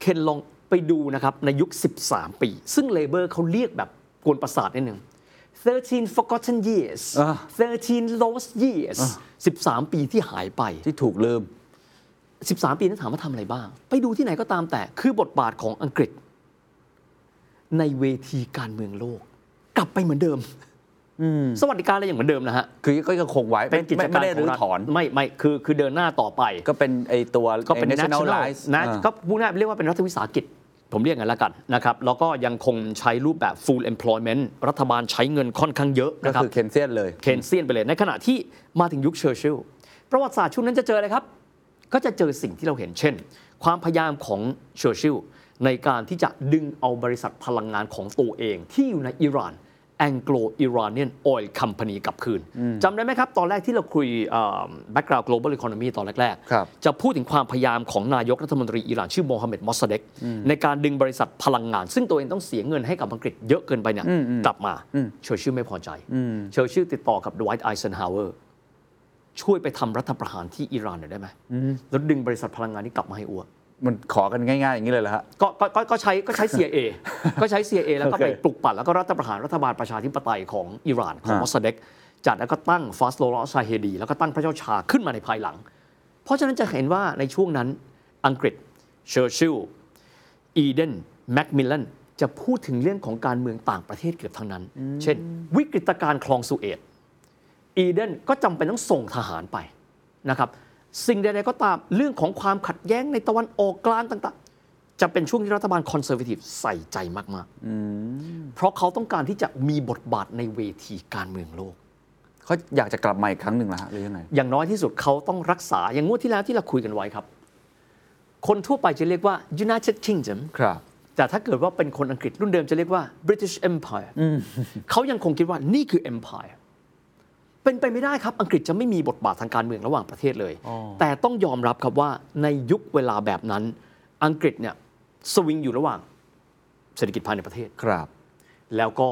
[0.00, 0.38] เคนลอง
[0.70, 1.70] ไปดูนะครับในยุค
[2.04, 3.90] 13 ปี ซึ่งเลเบอร์เขาเรียกแบบ
[4.24, 4.98] กวนประสาทนิดนึง
[5.66, 7.34] 13 forgotten years อ่า
[7.82, 8.98] 13 lost years
[9.46, 11.42] 13 ปีที่หายไป ที่ถูกลืม
[12.18, 16.10] 13 ปีนั้นถามว่าทำอะไรบ้าง ไปดูที่ไหนก็ตามแต่คือบทบาทของอังกฤษ
[17.78, 19.20] ในเวทีการเมืองโลก
[19.76, 20.38] กลับไปเหมือนเดิม
[21.60, 30.44] สวัสดิการอะไรอย่างเหมือนเดิมนะฮะ คือก็ยังคงไว้เป็นกิจไม่การไม่ได้ขอรื้งอรัฐถอน ไม่ไม่คือคือเดินหน้าต่อไป ก็เป็นไอตัวก็เป็นไอ้ national nationalize นะอ่าก็พูดง่ายๆเรียกว่าเป็นรัฐวิสาหกิจ
[30.92, 38.36] ผมเรียกงั้นละกันนะครับ แล้วก็ยังคงใช้รูปแบบ full employment รัฐบาลใช้เงินค่อนข้างเยอะก็นะครับคือ Keynesian เลย Keynesian ไปเลย ในขณะที่
[38.80, 39.64] มาถึงยุคเชอร์ชิลล์
[40.10, 41.24] ประวัติศาสตร์ช่วงนั้นจะเจออะไรครับ
[41.92, 43.14] ก็จะเจอสิ่งที่เราเห็นเช่น
[43.64, 44.40] ความพยายามของ
[44.78, 45.24] เชอร์ชิลล์
[45.64, 49.52] ในการที่จะดึงเอาบริษัทพลังงานของตัวเองที่อยู่ในอิหร่าน
[50.06, 52.40] Anglo Iranian Oil Company กลับคืน
[52.82, 60.00] จำได้ไหมครับ ตอนแรกที่เราคุยเอ่อ background global economy ตอนแรกครับๆจะพูดถึงความพยายามของนายกรัฐมนตรีอิหร่านชื่อโมฮัมเหม็ดมอสซาเดก
[60.48, 64.06] ในการดึงบริษัทพลังงาน ซึ่งตัวเองต้องเสียเงินให้กับอังกฤษเยอะเกินไปเนี่ย
[64.46, 64.74] กลับมา
[65.24, 65.90] เชอร์ชิลล์ไม่พอใจ
[66.52, 68.34] เชอร์ชิลล์ติดต่อกับดไวท์ไอเซนฮาวเวอร์
[69.42, 71.28] ช่วยไปทำรัฐประหารที่อิหร่านหน่อยได้ไหม
[71.90, 73.42] แล้วดึงบริษัทพลังงานนี้กลับมาให้อั๊ว
[73.84, 76.78] มันขอกันง่ายๆ อย่างนี้เลยเหรอฮะ ก็ก็ก็ก็ใช้ก็ใช้ CIA
[77.42, 81.74] ก็ใช้ CIA แล้วก็โอเคไปปลุกปั่นแล้วก็รัฐประหารรัฐบาลประชาธิปไตยของอิหร่านของฮะ มอสซาเดก
[82.26, 85.56] จัดแล้วก็ตั้งฟาซลอลลาห์ซาเฮดี แล้วก็ตั้งพระเจ้าชาห์ขึ้นมาในภายหลัง
[86.24, 87.68] เพราะฉะนั้นจะเห็นว่าในช่วงนั้น
[88.26, 88.54] อังกฤษ
[89.10, 89.66] เชอร์ชิลล์
[90.56, 90.92] อีเดน
[91.32, 91.84] แมคมิลลัน
[92.20, 94.62] จะพูดถึงเรื่องของการเมืองต่างประเทศเกือบทั้งนั้น
[95.02, 95.16] เช่น
[95.56, 96.78] วิกฤตการณ์คลองสุเอซ
[97.78, 99.58] อีเดนก็จำเป็นต้องส่งทหารไป
[100.30, 100.48] นะครับ
[101.06, 111.74] สิ่งใดๆก็ตามเรื่องของความขัดแย้งในตะวันออกกลางต่างๆ จะเป็นช่วงที่รัฐบาล Conservative ใส่ใจมากๆเพราะเขาต้องการที่จะมีบทบาทในเวทีการเมืองโลก
[112.44, 117.24] เขาอยากจะกลับมาอีกครั้งหนึ่งเหรอฮะหรือยังไงอย่างน้อยที่สุดเขาต้องรักษาอย่างงวดที่แล้วที่เราคุยกันไว้ครับ
[118.46, 119.34] คนทั่วไปจะเรียกว่า
[119.64, 120.80] United Kingdom ครับ
[121.16, 124.10] แต่ถ้าเกิดว่าเป็นคนอังกฤษรุ่นเดิมจะเรียกว่า British Empire
[124.90, 126.52] เขายังคงคิดว่านี่คือ Empire
[127.64, 132.10] เป็นไปไม่ได้ครับ อังกฤษจะไม่มีบทบาททางการเมืองระหว่างประเทศเลยอ๋อแต่ต้องยอมรับครับว่า
[132.42, 133.62] ในยุคเวลาแบบนั้น
[134.24, 134.74] อังกฤษเนี่ย
[135.34, 135.98] สวิงอยู่ระหว่าง
[136.96, 138.06] เศรษฐกิจภายในประเทศครับ
[138.76, 139.08] แล้วก็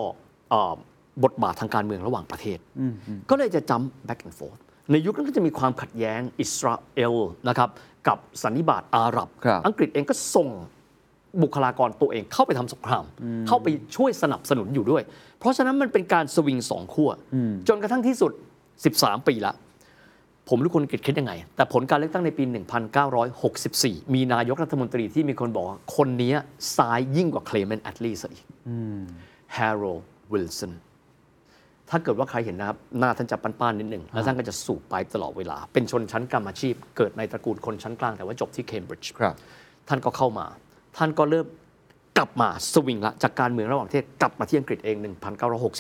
[0.51, 0.75] เอ่อ
[1.25, 2.59] บทบาททางการเมืองระหว่างประเทศ
[3.31, 7.15] ก็เลยจะจำ back and forth ในยุคนั้นก็จะมีความขัดแย้งอิสราเอล
[7.49, 7.71] นะครับ
[8.09, 10.49] กับสันนิบาตอาหรับครับอังกฤษเองก็ส่ง
[11.43, 13.05] บุคลากรตัวเองเข้าไปทำสงคราม
[13.49, 15.03] เข้าไปช่วยสนับสนุนอยู่ด้วย
[15.39, 17.11] เพราะฉะนั้นมันเป็นการสวิงสองขั้ว
[17.69, 18.33] จนกระทั่งที่สุด
[18.79, 19.55] 13 ปีละ
[20.49, 22.45] ผมรู้คนอังกฤษคิดยังไง แต่ผลการเลือกตั้งในปี
[23.49, 26.33] 1964 มีนายกรัฐมนตรีที่มีคนบอกว่าคนนี้
[26.77, 28.45] ซ้ายยิ่งกว่าเคลเมนต์แอตต์ลีซะอีก
[29.55, 30.73] แฮร์โรลด์วิลสัน
[31.91, 39.35] ถ้าเกิดว่าใครเห็นนะครับหน้าท่านจะป้านๆนิดหนึ่งแล้วท่านก็จะสูบไปป์ตลอดเวลา เป็นชนชั้นกรรมอาชีพ เกิดในตระกูลคนชั้นกลางแต่ว่าจบที่เคมบริดจ์ครับ
[39.89, 40.47] ท่านก็เข้ามา
[40.97, 41.47] ท่านก็เริ่ม
[42.19, 44.97] กลับมาสวิงละจากการเมืองระหว่างประเทศกลับมาที่อังกฤษเอง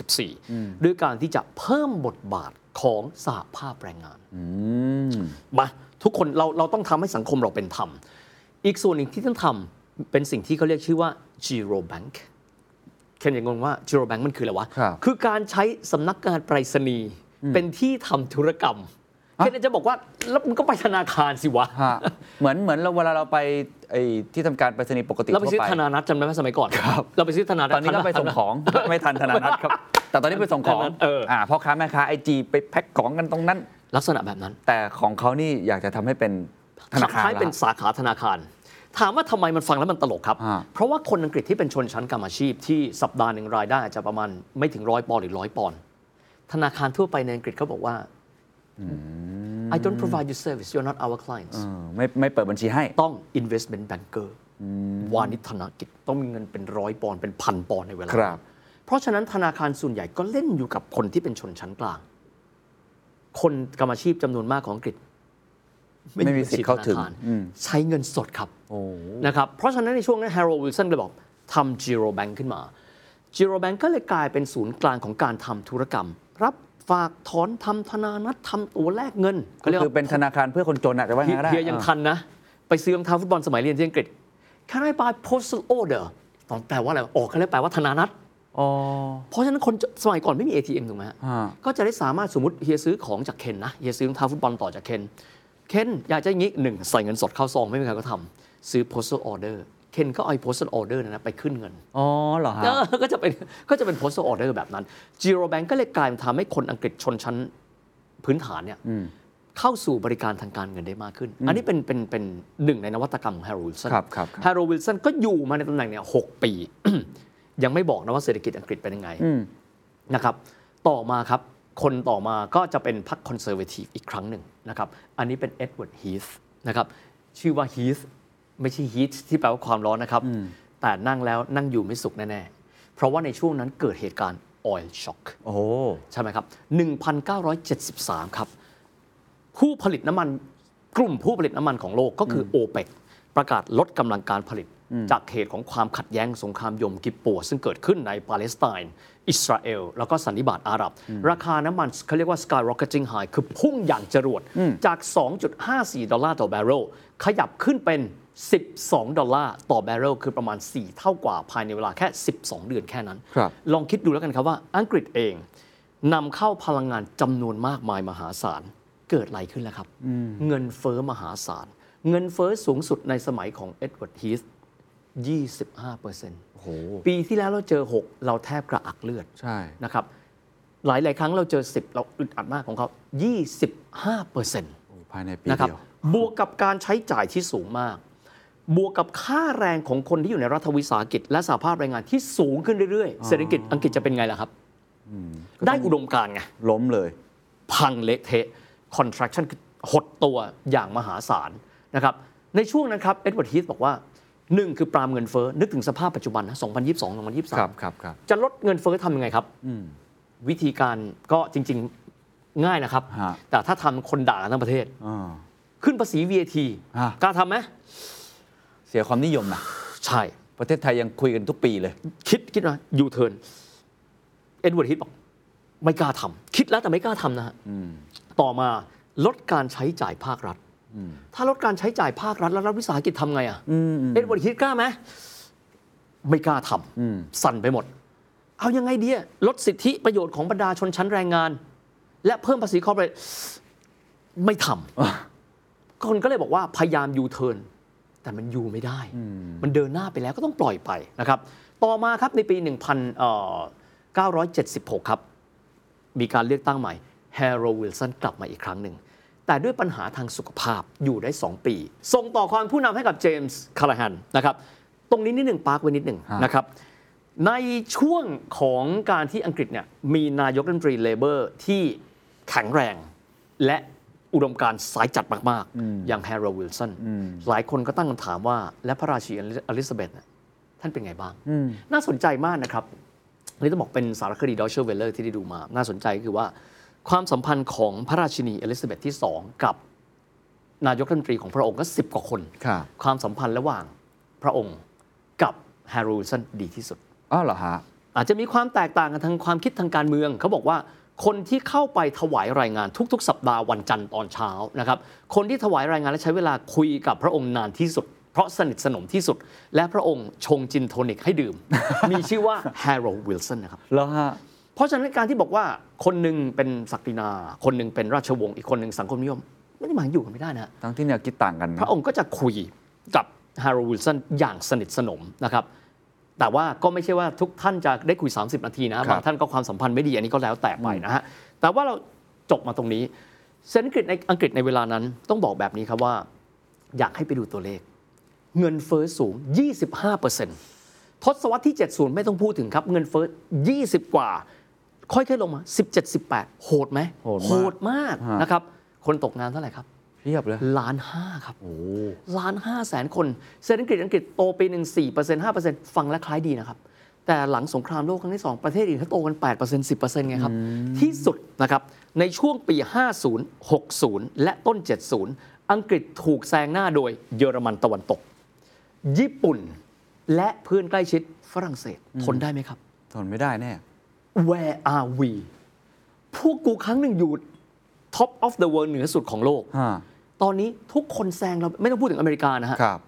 [0.00, 4.42] 1964 ด้วยการที่จะเพิ่มบทบาทของสหภาพแรงงานอื
[5.10, 5.12] ม
[5.58, 5.66] มา
[6.02, 7.90] ทุกคนเราเราต้องทำให้สังคมเราเป็นธรรม
[8.66, 11.10] อีกส่วนหนึ่งที่ต้องทำเป็นสิ่งที่เขาเรียกชื่อว่า
[11.44, 12.12] Giro Bank
[13.18, 17.10] เคนอย่างงงว่า Giro Bank มันคืออะไรวะครับคือการใช้สำนักงานไปรษณีย์
[17.54, 19.94] เป็นที่ทำธุรกรรมเคนจะบอกว่า
[20.30, 21.96] แล้วมันก็ไปธนาคารสิวะฮะ
[22.40, 23.38] เหมือนเหมือนเราเวลาเราไป
[23.90, 24.02] ไอ้
[24.34, 26.68] ที่ทำการไปรษณีย์ปกติเราไปทั่วซื้อไปธนานัทจำได้ไหมสมัยก่อน
[27.16, 28.54] เราไปซื้อธนานัทตอนนี้ก็ไปส่งของ
[28.88, 29.70] ไม่ทันธนานัทครับ
[30.10, 33.58] แต่ตอนนี้ไปส่งของเอออ่่าพ่อค้าแม่ค้าไอจีไปแพ็คของกันตรงนั้น
[33.96, 36.32] ลักษณะแบบนั้น แต่ของเขานี่อยากจะทำให้เป็น
[36.94, 38.38] ธนาคารคล้ายๆเป็นละสาขาธนาคาร
[38.98, 45.78] ถามว่าทำไมมันฟังแล้วมันตลกครับฮะเพราะว่าคนอังกฤษที่เป็นชนชั้นกรรมอาชีพที่สัปดาห์หนึ่งรายได้อาจจะประมาณไม่ถึงร้อยปอนด์หรือร้อยปอนด์
[46.52, 47.94] ธนาคารทั่วไปในอังกฤษเขาบอกว่า
[49.74, 54.28] I don't provide you service you're not our clients เออไม่ไม่เปิดบัญชีให้ ต้อง investment banker
[55.14, 58.38] วานิชธนกิจต้องมีเงินเป็นร้อยปอนด์เป็นพันปอนด์ในเวลา ครับ
[58.84, 61.98] เพราะฉะนั้นธนาคารส่วนใหญ่ก็เล่นอยู่กับคนที่เป็นชนชั้นกลาง
[63.40, 64.96] คนกรรมอาชีพจำนวนมากของอังกฤษ
[66.14, 68.80] ไม่มีสิทธิ์เข้าถึงบัญชีธนครอืมใช้เงินสดครับโอ้
[69.26, 71.12] นะครับเพราะฉะนั้นในช่วงนั้น Harold Wilson เลยบอก
[71.54, 72.60] ทำ Giro Bank ขึ้นมา
[73.36, 76.08] Giro Bank ก็เลยกลายเป็นศูนย์กลางของการทำธุรกรรม
[76.44, 76.54] รับ
[76.90, 82.16] ฝากถอนทำธนานัตทำตัวแลกเงินก็คือเป็นธนาคารเพื่อคนจนอะจะว่าไงก็ได้เฮียยังทันนะ
[82.68, 84.06] ไปซื้อรองเท้าฟุตบอลสมัยเรียนที่อังกฤษ
[84.70, 86.02] Can I buy postal order
[86.50, 88.10] ตอนแปลว่าอะไรออกก็เลยแปลว่าธนานัต
[88.58, 88.68] อ๋อ
[89.30, 95.02] เพราะฉะนั้นคนจะสมัยก่อนไม่มี ATM ถูกไหมฮะฮะก็จะได้สามารถสมมติเฮียซื้อของจากเคนนะเฮียซื้อรองเท้าฟุตบอลต่อจากเคน
[95.68, 99.56] เคนอยากจะอย่างนี้หนึ่งใส่เงินสดเข้าซองไม่มีใครก็ทำซื้อ postal order
[99.96, 102.06] เคนก็เอาไอ้ postal order นนนะไปขึ้นเงิน อ๋อ
[102.40, 103.32] เหรอฮะเออก็จะเป็น
[103.70, 104.84] ก็จะเป็น postal order แบบนั้น
[105.22, 107.36] Giro Bank ก็เลยกลายเป็นทำให้คนอังกฤษชนชั้น
[108.24, 108.78] พื้นฐานเนี่ย
[109.58, 112.24] เข้าสู่บริการทางการเงินได้มากขึ้น อันนี้เป็นเป็นเป็น
[112.64, 116.52] หนึ่งในนวัตกรรมของ Harold Wilson ครับครับครับ Harold Wilson ก็อยู่มาในตำแหน่งเนี่ยหกปี
[117.64, 119.40] ยังไม่บอกนะว่าเศรษฐกิจอังกฤษเป็นยังไงอืม
[120.14, 120.34] นะครับ
[120.88, 121.40] ต่อมาครับ
[121.82, 126.24] คนต่อมาก็จะเป็นพรรค Conservative อีกครั้งหนึ่งนะครับ อันนี้เป็นเอ็ดเวิร์ดฮีธ
[126.68, 126.86] นะครับ
[127.38, 127.98] ชื่อว่าฮีธ
[128.60, 130.22] ไม่ใช่ heat ที่แปลว่าความร้อนนะครับ
[130.80, 134.40] แต่นั่งแล้วนั่งอยู่ไม่สุขแน่ ๆ เพราะว่าในช่วงนั้นเกิดเหตุการณ์
[134.72, 135.60] oil shock โอ้โห
[136.12, 136.44] ใช่ไหมครับ
[137.60, 138.48] 1973 ครับ
[139.58, 140.28] ผู้ผลิตน้ำมัน
[140.96, 142.86] กลุ่มผู้ผลิตน้ำมันของโลกก็คือโอเปก
[143.36, 144.66] ประกาศลดกำลังการผลิต
[145.10, 148.92] จากเหตุของความขัดแย้งสงครามยมกิปปัวซึ่งเกิดขึ้นในปาเลสไตน์
[149.28, 150.92] อิสราเอล แล้วก็สันนิบาตอาหรับ
[151.30, 154.42] ราคาน้ำมันเขาเรียกว่า skyrocketing high คือพุ่งอย่างจรวด
[154.86, 154.98] จาก
[155.54, 156.82] 2.54 ดอลลาร์ต่อแบเรล
[157.24, 158.00] ขยับขึ้นเป็น
[158.44, 162.06] 12 ดอลลาร์ต่อแบเรลคือประมาณ 4 เท่ากว่าภายในเวลาแค่
[162.38, 165.34] 12 เดือนแค่นั้นครับลองคิดดูแล้วกันครับว่าอังกฤษเอง
[166.14, 168.62] นำเข้าพลังงานจำนวนมากมายมหาศาล
[169.10, 169.88] เกิดอะไรขึ้นแล้วครับ
[170.46, 171.66] เงินเฟ้อมหาศาล
[172.08, 174.40] เงินเฟ้อสูงสุดในสมัยของเอ็ดเวิร์ดฮีธ
[175.20, 176.68] 25เปอร์เซ็นต์โอ้โห
[177.06, 180.04] ปีที่แล้วเราเจอ 6 เราแทบกระอักเลือดใช่นะครับ
[180.86, 182.88] หลายหลาย ๆ ครั้งเราเจอ 10 เราอึดอัดมากของเขา
[183.60, 185.78] 25เปอร์เซ็นต์โอ้ภายในปีนะครับเดียว
[186.14, 187.96] บวกกับการใช้จ่ายที่สูงมาก
[188.76, 194.50] บวกกับค่าแรงของคนที่อยู่ในรัฐวิสาหกิจ และสหภาพแรงงานที่สูงขึ้นเรื่อยๆ เศรษฐกิจอังกฤษจะเป็นไงล่ะครับ
[195.66, 197.08] ได้อุดมการณ์ไง ล้มเลย
[197.72, 198.46] พังเละเทะ
[198.96, 200.36] contraction คือหดตัว
[200.70, 201.50] อย่างมหาศาล
[201.94, 202.14] นะครับ
[202.56, 203.92] ในช่วงนั้นครับ เอ็ดเวิร์ดฮีธบอกว่า
[204.54, 209.44] หนึ่งคือปรามเงินเฟ้อ นึกถึงสภาพปัจจุบันนะ 2022ครับ2023ครับครับจะลดเงินเฟ้อทำยังไงครับ
[210.48, 210.96] วิธีการ
[211.32, 211.78] ก็จริง
[212.20, 215.28] ๆง่ายนะครับฮะแต่ถ้าทำคนด่ากันทั้งประเทศอ่า
[215.84, 216.56] ขึ้นภาษี VAT
[217.00, 217.56] ฮะกล้าทำไหม
[218.88, 219.60] เสียความนิยมนะ
[220.06, 220.22] ใช่
[220.58, 221.92] ประเทศไทยยังคุยกันทุกปีเลย
[222.28, 223.32] คิดคิดว่ายูเทิร์น
[224.62, 225.10] เอ็ดเวิร์ดฮีธบอก
[225.84, 227.54] ไม่กล้าทำคิดแล้วแต่ไม่กล้าทำนะฮะ
[228.40, 228.68] ต่อมา
[229.26, 230.56] ลดการใช้จ่ายภาครัฐ
[231.34, 233.58] ถ้าลดการใช้จ่ายภาครัฐ แล้วรัฐวิสาหกิจทำไงอะ
[234.14, 234.84] เอ็ดเวิร์ดฮีธกล้าไหม
[236.30, 237.84] ไม่กล้าทำสั่นไปหมด
[238.58, 241.50] เอายังไงดีอะลดสิทธิประโยชน์ของบรรดาชนชั้นแรงงาน
[242.26, 243.12] และเพิ่มภาษี corporate
[244.46, 247.56] ไม่ทำคนก็เลยบอกว่าพยายามยูเทิร์น
[248.26, 249.00] แต่มัน U ไม่ได้
[249.62, 251.38] มันเดินหน้าไปแล้วก็ต้องปล่อยไปนะครับ
[251.84, 252.56] ต่อมาครับในปี
[254.22, 255.20] 1976 ครับ
[256.20, 256.94] มีการเลือกตั้งใหม่
[257.36, 258.94] แฮโรลด์วิลสันกลับมาอีกครั้งหนึ่ง
[259.46, 261.74] แต่ด้วยปัญหาทางสุขภาพอยู่ได้ 2 ปี
[262.14, 264.54] ส่งต่อความผู้นำให้กับเจมส์คัลลาแฮนนะครับ
[265.10, 266.64] ตรงนี้นิดหนึ่ง park ไว้นิดหนึ่งฮะนะครับ
[267.46, 267.52] ใน
[267.96, 268.24] ช่วง
[268.58, 271.82] ของการที่อังกฤษเนี่ยมีนายกรัฐมนตรี Labour ที่
[272.50, 272.96] แข็งแรง
[273.64, 273.76] และ
[274.36, 276.90] อุดมการณ์สายจัดมากๆ อย่างแฮโรลด์วิลสัน
[277.48, 279.36] หลายคนก็ตั้งคำถามว่า และพระราชินี
[279.68, 280.26] อลิซาเบธน่ะ
[280.80, 281.32] ท่านเป็นไงบ้าง
[281.92, 282.84] น่าสนใจมากนะครับ
[283.56, 286.46] อันนี้ต้องบอกเป็นสารคดีดอ c เชอร์เวลเลอร์ที่ได้ดูมา น่าสนใจคือว่า
[287.08, 289.74] ความสัมพันธ์ของพระราชินีเอลิซาเบธที่ 2 กับ
[290.86, 293.84] นายกรัฐมนตรีของพระองค์ก็ 10 กว่าคนครับความสัมพันธ์ระหว่าง
[294.42, 294.76] พระองค์
[295.42, 295.54] กับ
[295.90, 296.98] แฮโรลด์วิลสันดีที่สุด
[297.32, 297.76] อ้าวเหรอฮะ
[298.16, 300.76] อาจจะมีความแตกต่างกันทางความคิดทางการเมือง เขาบอกว่า
[301.24, 304.50] คนที่เข้าไปถวายรายงานทุกๆ สัปดาห์วันจันทร์ตอนเช้า
[304.80, 304.98] นะครับ
[305.34, 309.36] คนที่ถวายรายงานและใช้เวลาคุยกับพระองค์นานที่สุด เพราะสนิทสนมที่สุด
[309.76, 311.54] และพระองค์ชง gin tonic ให้ดื่ม
[312.10, 314.30] มีชื่อว่าแฮโรลด์วิลสันนะครับเหรอฮะ
[314.74, 315.64] เพราะฉะนั้นการที่บอกว่า
[316.04, 317.28] คนหนึ่งเป็นศักดินา
[317.64, 319.40] คนหนึ่งเป็นราชวงศ์อีกคนหนึ่งสังคมนิยม
[319.78, 322.54] ไม่ได้หมายอยู่กันไม่ได้นะทั้งที่แนวคิดต่างกันนะพระองค์ก็จะคุย
[323.16, 323.24] กับ
[323.64, 325.64] แฮโรลด์วิลสันอย่างสนิทสนมนะครับ
[326.38, 331.22] แต่ว่าก็ไม่ใช่ว่าทุกท่านจะได้คุย 30 นาทีนะบางท่านก็ความสัมพันธ์ไม่ดีอันนี้ก็แล้วแต่ไปนะฮะ
[331.60, 331.94] แต่ว่าเรา
[332.50, 333.02] จบมาตรงนี้
[333.70, 336.14] เศรษฐกิจในอังกฤษในเวลานั้นต้องบอกแบบนี้ครับว่า
[336.98, 337.80] อยากให้ไปดูตัวเลข
[338.58, 339.34] เงินเฟ้อสูง
[340.08, 343.24] 25%ทศวรรษที่ 70 ไม่ต้องพูดถึงครับ เงินเฟ้อ
[343.70, 344.28] 20 กว่า
[345.12, 345.60] ค่อยๆลงมา
[345.92, 348.62] 17 18 โหดไหมโหดมากมากฮะนะครับ
[349.06, 349.86] คนตกงานเท่าไหร่ครับ
[350.26, 351.56] เพียบเลยล้านห้าครับ
[352.38, 353.26] ล้านห้าแสนคน
[353.64, 356.78] เศรษฐกิจอังกฤษโตปีหนึ่งสี่เปอร์เซ็นต์ห้าเปอร์เซ็นต์ฟังและคล้ายดีนะครับ
[357.26, 360.54] แต่หลังสงครามโลกครั้งที่สองประเทศอื่นเขาโตกัน8%เปอร์เซ็นต์สิบเปอร์เซ็นต์ไงครับ
[361.00, 361.82] ที่สุดนะครับ
[362.18, 362.76] ในช่วงปี
[363.40, 364.76] 50 60และต้น
[365.24, 368.20] 70อังกฤษถูกแซงหน้าโดยเยอรมันตะวันตก
[369.18, 369.58] ญี่ปุ่น
[370.34, 371.22] และเพื่อนใกล้ชิด
[371.52, 372.78] ฝรั่งเศสทนได้ไหมครับ
[373.12, 373.72] ทนไม่ได้แน่
[374.48, 375.30] Where are we
[376.36, 377.32] พวกกูครั้งหนึ่งอยู่
[378.16, 379.90] top of the world เหนือสุดของโลกฮะ
[380.42, 383.00] ตอนนี้ทุกคนแซงเราไม่ต้องพูดถึงอเมริกานะฮะครับ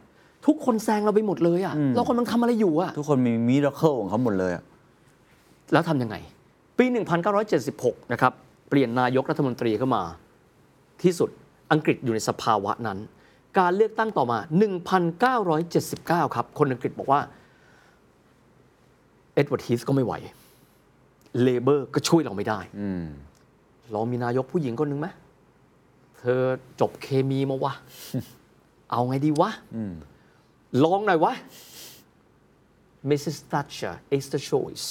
[0.47, 4.65] ทุกคนแซงเราไปหมดเลยอะ่ะเรากำลังทำอะไรอยู่อะ่ะ ทุกคนมี miracle ของเขาหมดเลยอะ
[5.73, 6.17] แล้วทำยังไง
[6.79, 6.85] ปี
[7.49, 8.33] 1976 นะครับ
[8.69, 10.03] เปลี่ยนนายกรัฐมนตรีเข้ามา
[11.03, 11.31] ที่สุด
[11.73, 12.99] อังกฤษอยู่ในสภาวะนั้น
[13.59, 14.39] การเลือกตั้งต่อมา
[15.17, 17.21] 1979 ครับ คนอังกฤษบอกว่า
[19.35, 20.15] เอ็ดเวิร์ดฮีธก็ไม่ไหว
[21.43, 23.05] Labour ก็ช่วยเราไม่ได้ อืม
[23.93, 25.09] เรามีนายกผู้หญิงคนหนึ่งไหม
[26.19, 26.43] เธอ
[26.81, 27.73] จบเคมีมาวะ
[28.91, 29.95] เอาไงดีวะอืม
[30.85, 31.33] ลองหน่อยวะ
[33.11, 33.37] Mrs.
[33.53, 34.87] Thatcher is the choice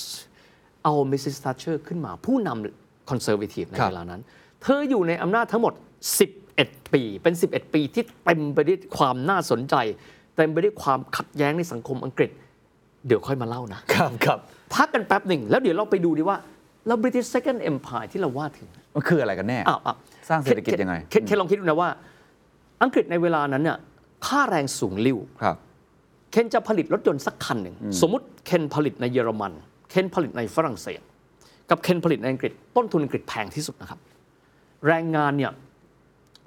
[0.84, 1.38] เอา Mrs.
[1.44, 4.22] Thatcher ขึ้นมาผู้นำ Conservative ในครับเวลานั้น
[4.62, 5.74] เธออยู่ในอำนาจทั้งหมด
[6.34, 9.76] 11 ปี เป็น 11 ปีที่เต็มไปด้วยความน่าสนใจ
[10.36, 12.32] เต็มไปด้วยความขัดแย้งในสังคมอังกฤษ
[13.08, 14.40] เดี๋ยวค่อยมาเล่านะ ครับครับ
[14.74, 16.38] พักกันแป๊บหนึ่ง แล้วเดี๋ยวเราไปดูดีว่า
[16.88, 19.98] แล้ว British Second Empire ที่เราว่าถึง มันคืออะไรกันแน่อ้าวอ้าว
[20.30, 21.90] สร้างเศรษฐกิจยังไงเคนเคนลองคิดดูนะว่า
[22.84, 23.78] อังกฤษในเวลานั้นเนี่ย
[24.28, 25.56] ค่าแรงสูงลิ่วครับ
[26.32, 29.54] เคนจะผลิตรถยนต์สักคันหนึ่ง สมมติเคนผลิตในเยอรมัน
[29.90, 31.02] เคนผลิตในฝรั่งเศส
[31.70, 34.00] กับเคนผลิตในอังกฤษ ต้นทุนอังกฤษแพงที่สุดนะครับ
[34.88, 35.52] แรงงานเนี่ย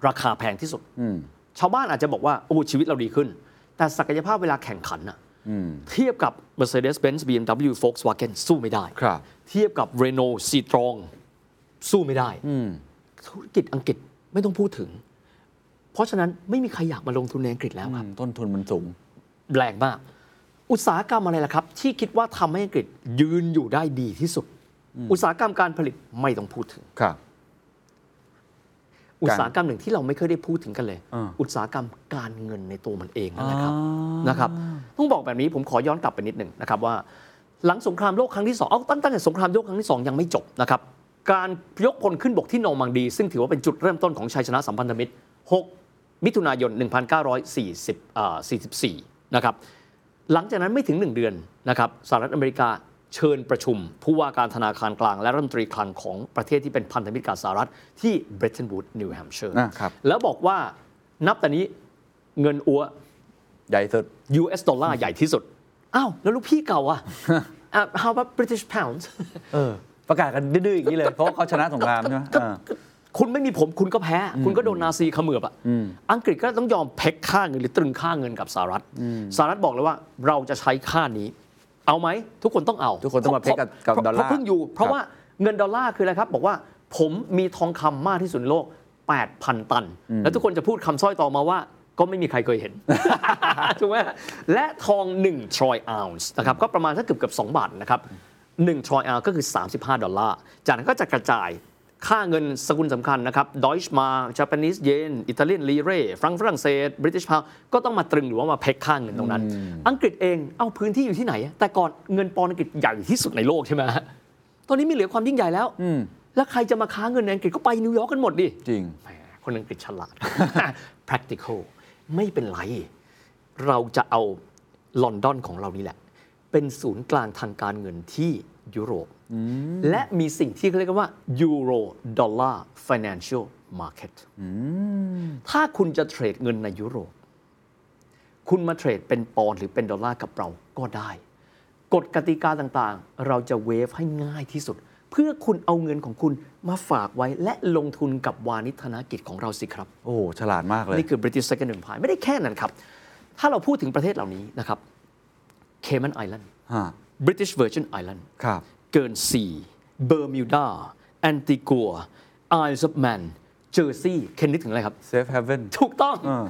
[0.07, 1.17] ราคาแพงที่สุดอืม
[1.59, 3.29] ชาวบ้านอาจจะบอกว่าโอ้ชีวิตเราดีขึ้น
[3.77, 5.19] แต่ศักยภาพเวลาแข่งขันอะ
[5.49, 9.19] อืมเทียบกับ Mercedes-Benz BMW Volkswagen สู้ไม่ได้ครับ
[9.49, 10.97] เทียบกับ Renault Citroen
[11.91, 12.69] สู้ไม่ได้อืม
[13.27, 13.97] ธุรกิจอังกฤษ
[14.33, 14.91] ไม่ต้องพูดถึง
[15.93, 18.85] เพราะฉะนั้นไม่มีใครอยากมาลงทุนในอังกฤษแล้วครับ ต้นทุนมันสูง
[19.57, 19.99] แรงมาก
[20.71, 22.87] อุตสาหกรรมอะไรล่ะครับ ที่คิดว่าทำให้อังกฤษ
[23.21, 24.45] ยืนอยู่ได้ดีที่สุด
[25.13, 27.17] อุตสาหกรรมการผลิตไม่ต้องพูดถึงครับ
[29.23, 34.51] อุตสาหกรรมหนึ่งที่เราไม่เคยได้พูดถึงกันเลยอ่าอุตสาหกรรมการเงินในตัวมันเองนั่นแหละครับอ่านนะครับ
[34.97, 36.95] ต้องบอกแบบนี้ผมขอย้อนกลับไปนิดหนึ่งนะครับว่า
[37.67, 40.81] หลังสงครามโลกครั้งที่สองเอาตั้งตั้งแต่สงครามโลกครั้งที่สองยังไม่จบนะครับ
[41.33, 41.49] การ
[41.85, 45.13] ยกพลขึ้นบกที่นอร์มังดี ซึ่งถือว่าเป็นจุดเริ่มต้นของชัยชนะสัมพันธมิตร
[45.67, 46.71] 6 มิถุนายน
[47.45, 48.37] 1940อ่า
[48.87, 49.55] 44 นะครับ
[50.33, 51.35] หลังจากนั้นไม่ถึง 1 เดือน
[51.69, 52.69] นะครับสหรัฐอเมริกา
[53.15, 57.69] เชิญประชุม ผู้ว่าการธนาคารกลางและรัฐมนตรีคลังของประเทศที่เป็นพันธมิตรกับสหรัฐ
[58.01, 60.57] ที่เบร t ตันวูดนิวแฮมเชอร์อะครับแล้วบอกว่า
[61.27, 61.65] นับแต่นี้
[62.43, 62.81] เงินอั๊ว
[63.71, 64.05] ใหญ่สุด
[64.43, 65.43] US ดอลลาร์ใหญ่ที่สุด
[65.97, 67.01] อ้าว แล้วลูกพี่เก่าอะ
[67.75, 69.03] อะ how about British pounds
[69.55, 69.73] เออ
[70.11, 72.75] ประกาศกันดื้อๆอย่างนี้เลย เพราะว่าเขาชนะสงครามใช่ไหมก็อ่าก็
[73.19, 75.55] คุณไม่มีผมคุณก็แพ้ คุณก็โดนนาซีเขมือบอะ
[76.13, 78.83] อังกฤษก็ต้องยอม peg ค่าเงินหรือตรึงค่าเงินกับสหรัฐ
[79.37, 79.97] สหรัฐบอกเลยว่า
[80.27, 81.29] เราจะใช้ค่านี้
[81.87, 82.09] เอาไหม
[82.43, 85.03] ทุกคนต้องเอาทุกคนต้องมา peg กับกับพระดอลลาร์เพราะเพิ่งอยู่ เพราะครับว่า
[85.43, 86.55] เงินดอลลาร์คืออะไรครับ บอกว่า
[86.97, 88.65] ผมมีทองคำมากที่สุดในโลก
[89.17, 89.85] 8,000 ตัน
[90.19, 91.59] แล้วทุกคนจะพูดคำสร้อยต่อมาว่า
[91.99, 92.73] ก็ไม่มีใครเคยเห็น
[93.81, 93.97] ถูกไหม
[94.53, 98.01] และทอง1 troy ounce นะครับก็ประมาณสักเกือบเกือบ2บาทนะครับ
[98.59, 99.45] 1 troy ounce ก็คือ
[99.75, 100.37] 35 ดอลลาร์
[100.67, 101.51] จากนั้นก็จะกระจาย
[102.09, 104.09] ค่าเงินสกุลสำคัญนะครับ Deutsche Mark
[104.39, 105.91] Japanese yen Italian lire
[106.21, 107.41] ฟรังก์ฝรั่งเศส British pound
[107.73, 109.43] ก็ต้องมาตรึงหรือว่ามา peg ค่าเงินตรงนั้น
[109.89, 114.05] อังกฤษเอง เอาพื้นที่อยู่ที่ไหน แต่ก่อนเงินปอนด์อังกฤษใหญ่ที่สุดในโลกใช่ไหมฮะ
[114.69, 115.99] ตอนนี้มีเหลือความยิ่งใหญ่แล้วอืม
[116.37, 119.09] แล้วใครจะมาค้าเงินในอังกฤษก็ไปนิวยอร์กกันหมดดิ จริงแหม
[119.45, 120.15] คนอังกฤษฉลาด
[121.09, 121.59] practical
[122.17, 122.59] ไม่เป็นไร
[123.67, 124.23] เราจะเอา
[125.03, 125.97] ลอนดอนของเรานี่แหละ
[126.53, 128.33] เป็นศูนย์กลางทางการเงินที่
[128.77, 129.09] ยุโรป
[129.91, 131.09] และมีสิ่งที่เขาเรียกว่า
[131.49, 131.81] Euro
[132.19, 132.57] Dollar
[132.89, 133.45] Financial
[133.81, 134.15] Market
[135.51, 137.13] ถ้าคุณจะเทรดเงินในยุโรป
[138.49, 140.49] คุณมาเทรดเป็นปอนด์หรือเป็นดอลลาร์กับเรา
[140.79, 141.11] ก็ได้
[141.95, 144.77] กฎกติกาต่างๆ เราจะ waive ให้ง่ายที่สุด
[145.11, 146.33] เพื่อคุณเอาเงินของคุณ
[146.69, 152.71] มาฝากไว้และลงทุนกับวาณิชธนกิจของเราสิครับ โอ้โหฉลาดมากเลย นี่คือ British Second Empire ไม่ได้แค่นั้นครับ
[153.39, 154.79] ถ้าเราพูดถึงประเทศเหล่านี้นะครับ
[155.87, 156.85] Cayman Island ฮะ
[157.27, 158.61] British Virgin Island ครับ
[158.93, 159.45] เกินซี
[160.07, 160.67] เบอร์มิวดา
[161.21, 161.89] แอนติกัว
[162.51, 163.23] ไอซ์แมน
[163.73, 166.47] เจอร์ซีย์เคนนึกถึงอะไรครับ Safe Haven ถูกต้องเออ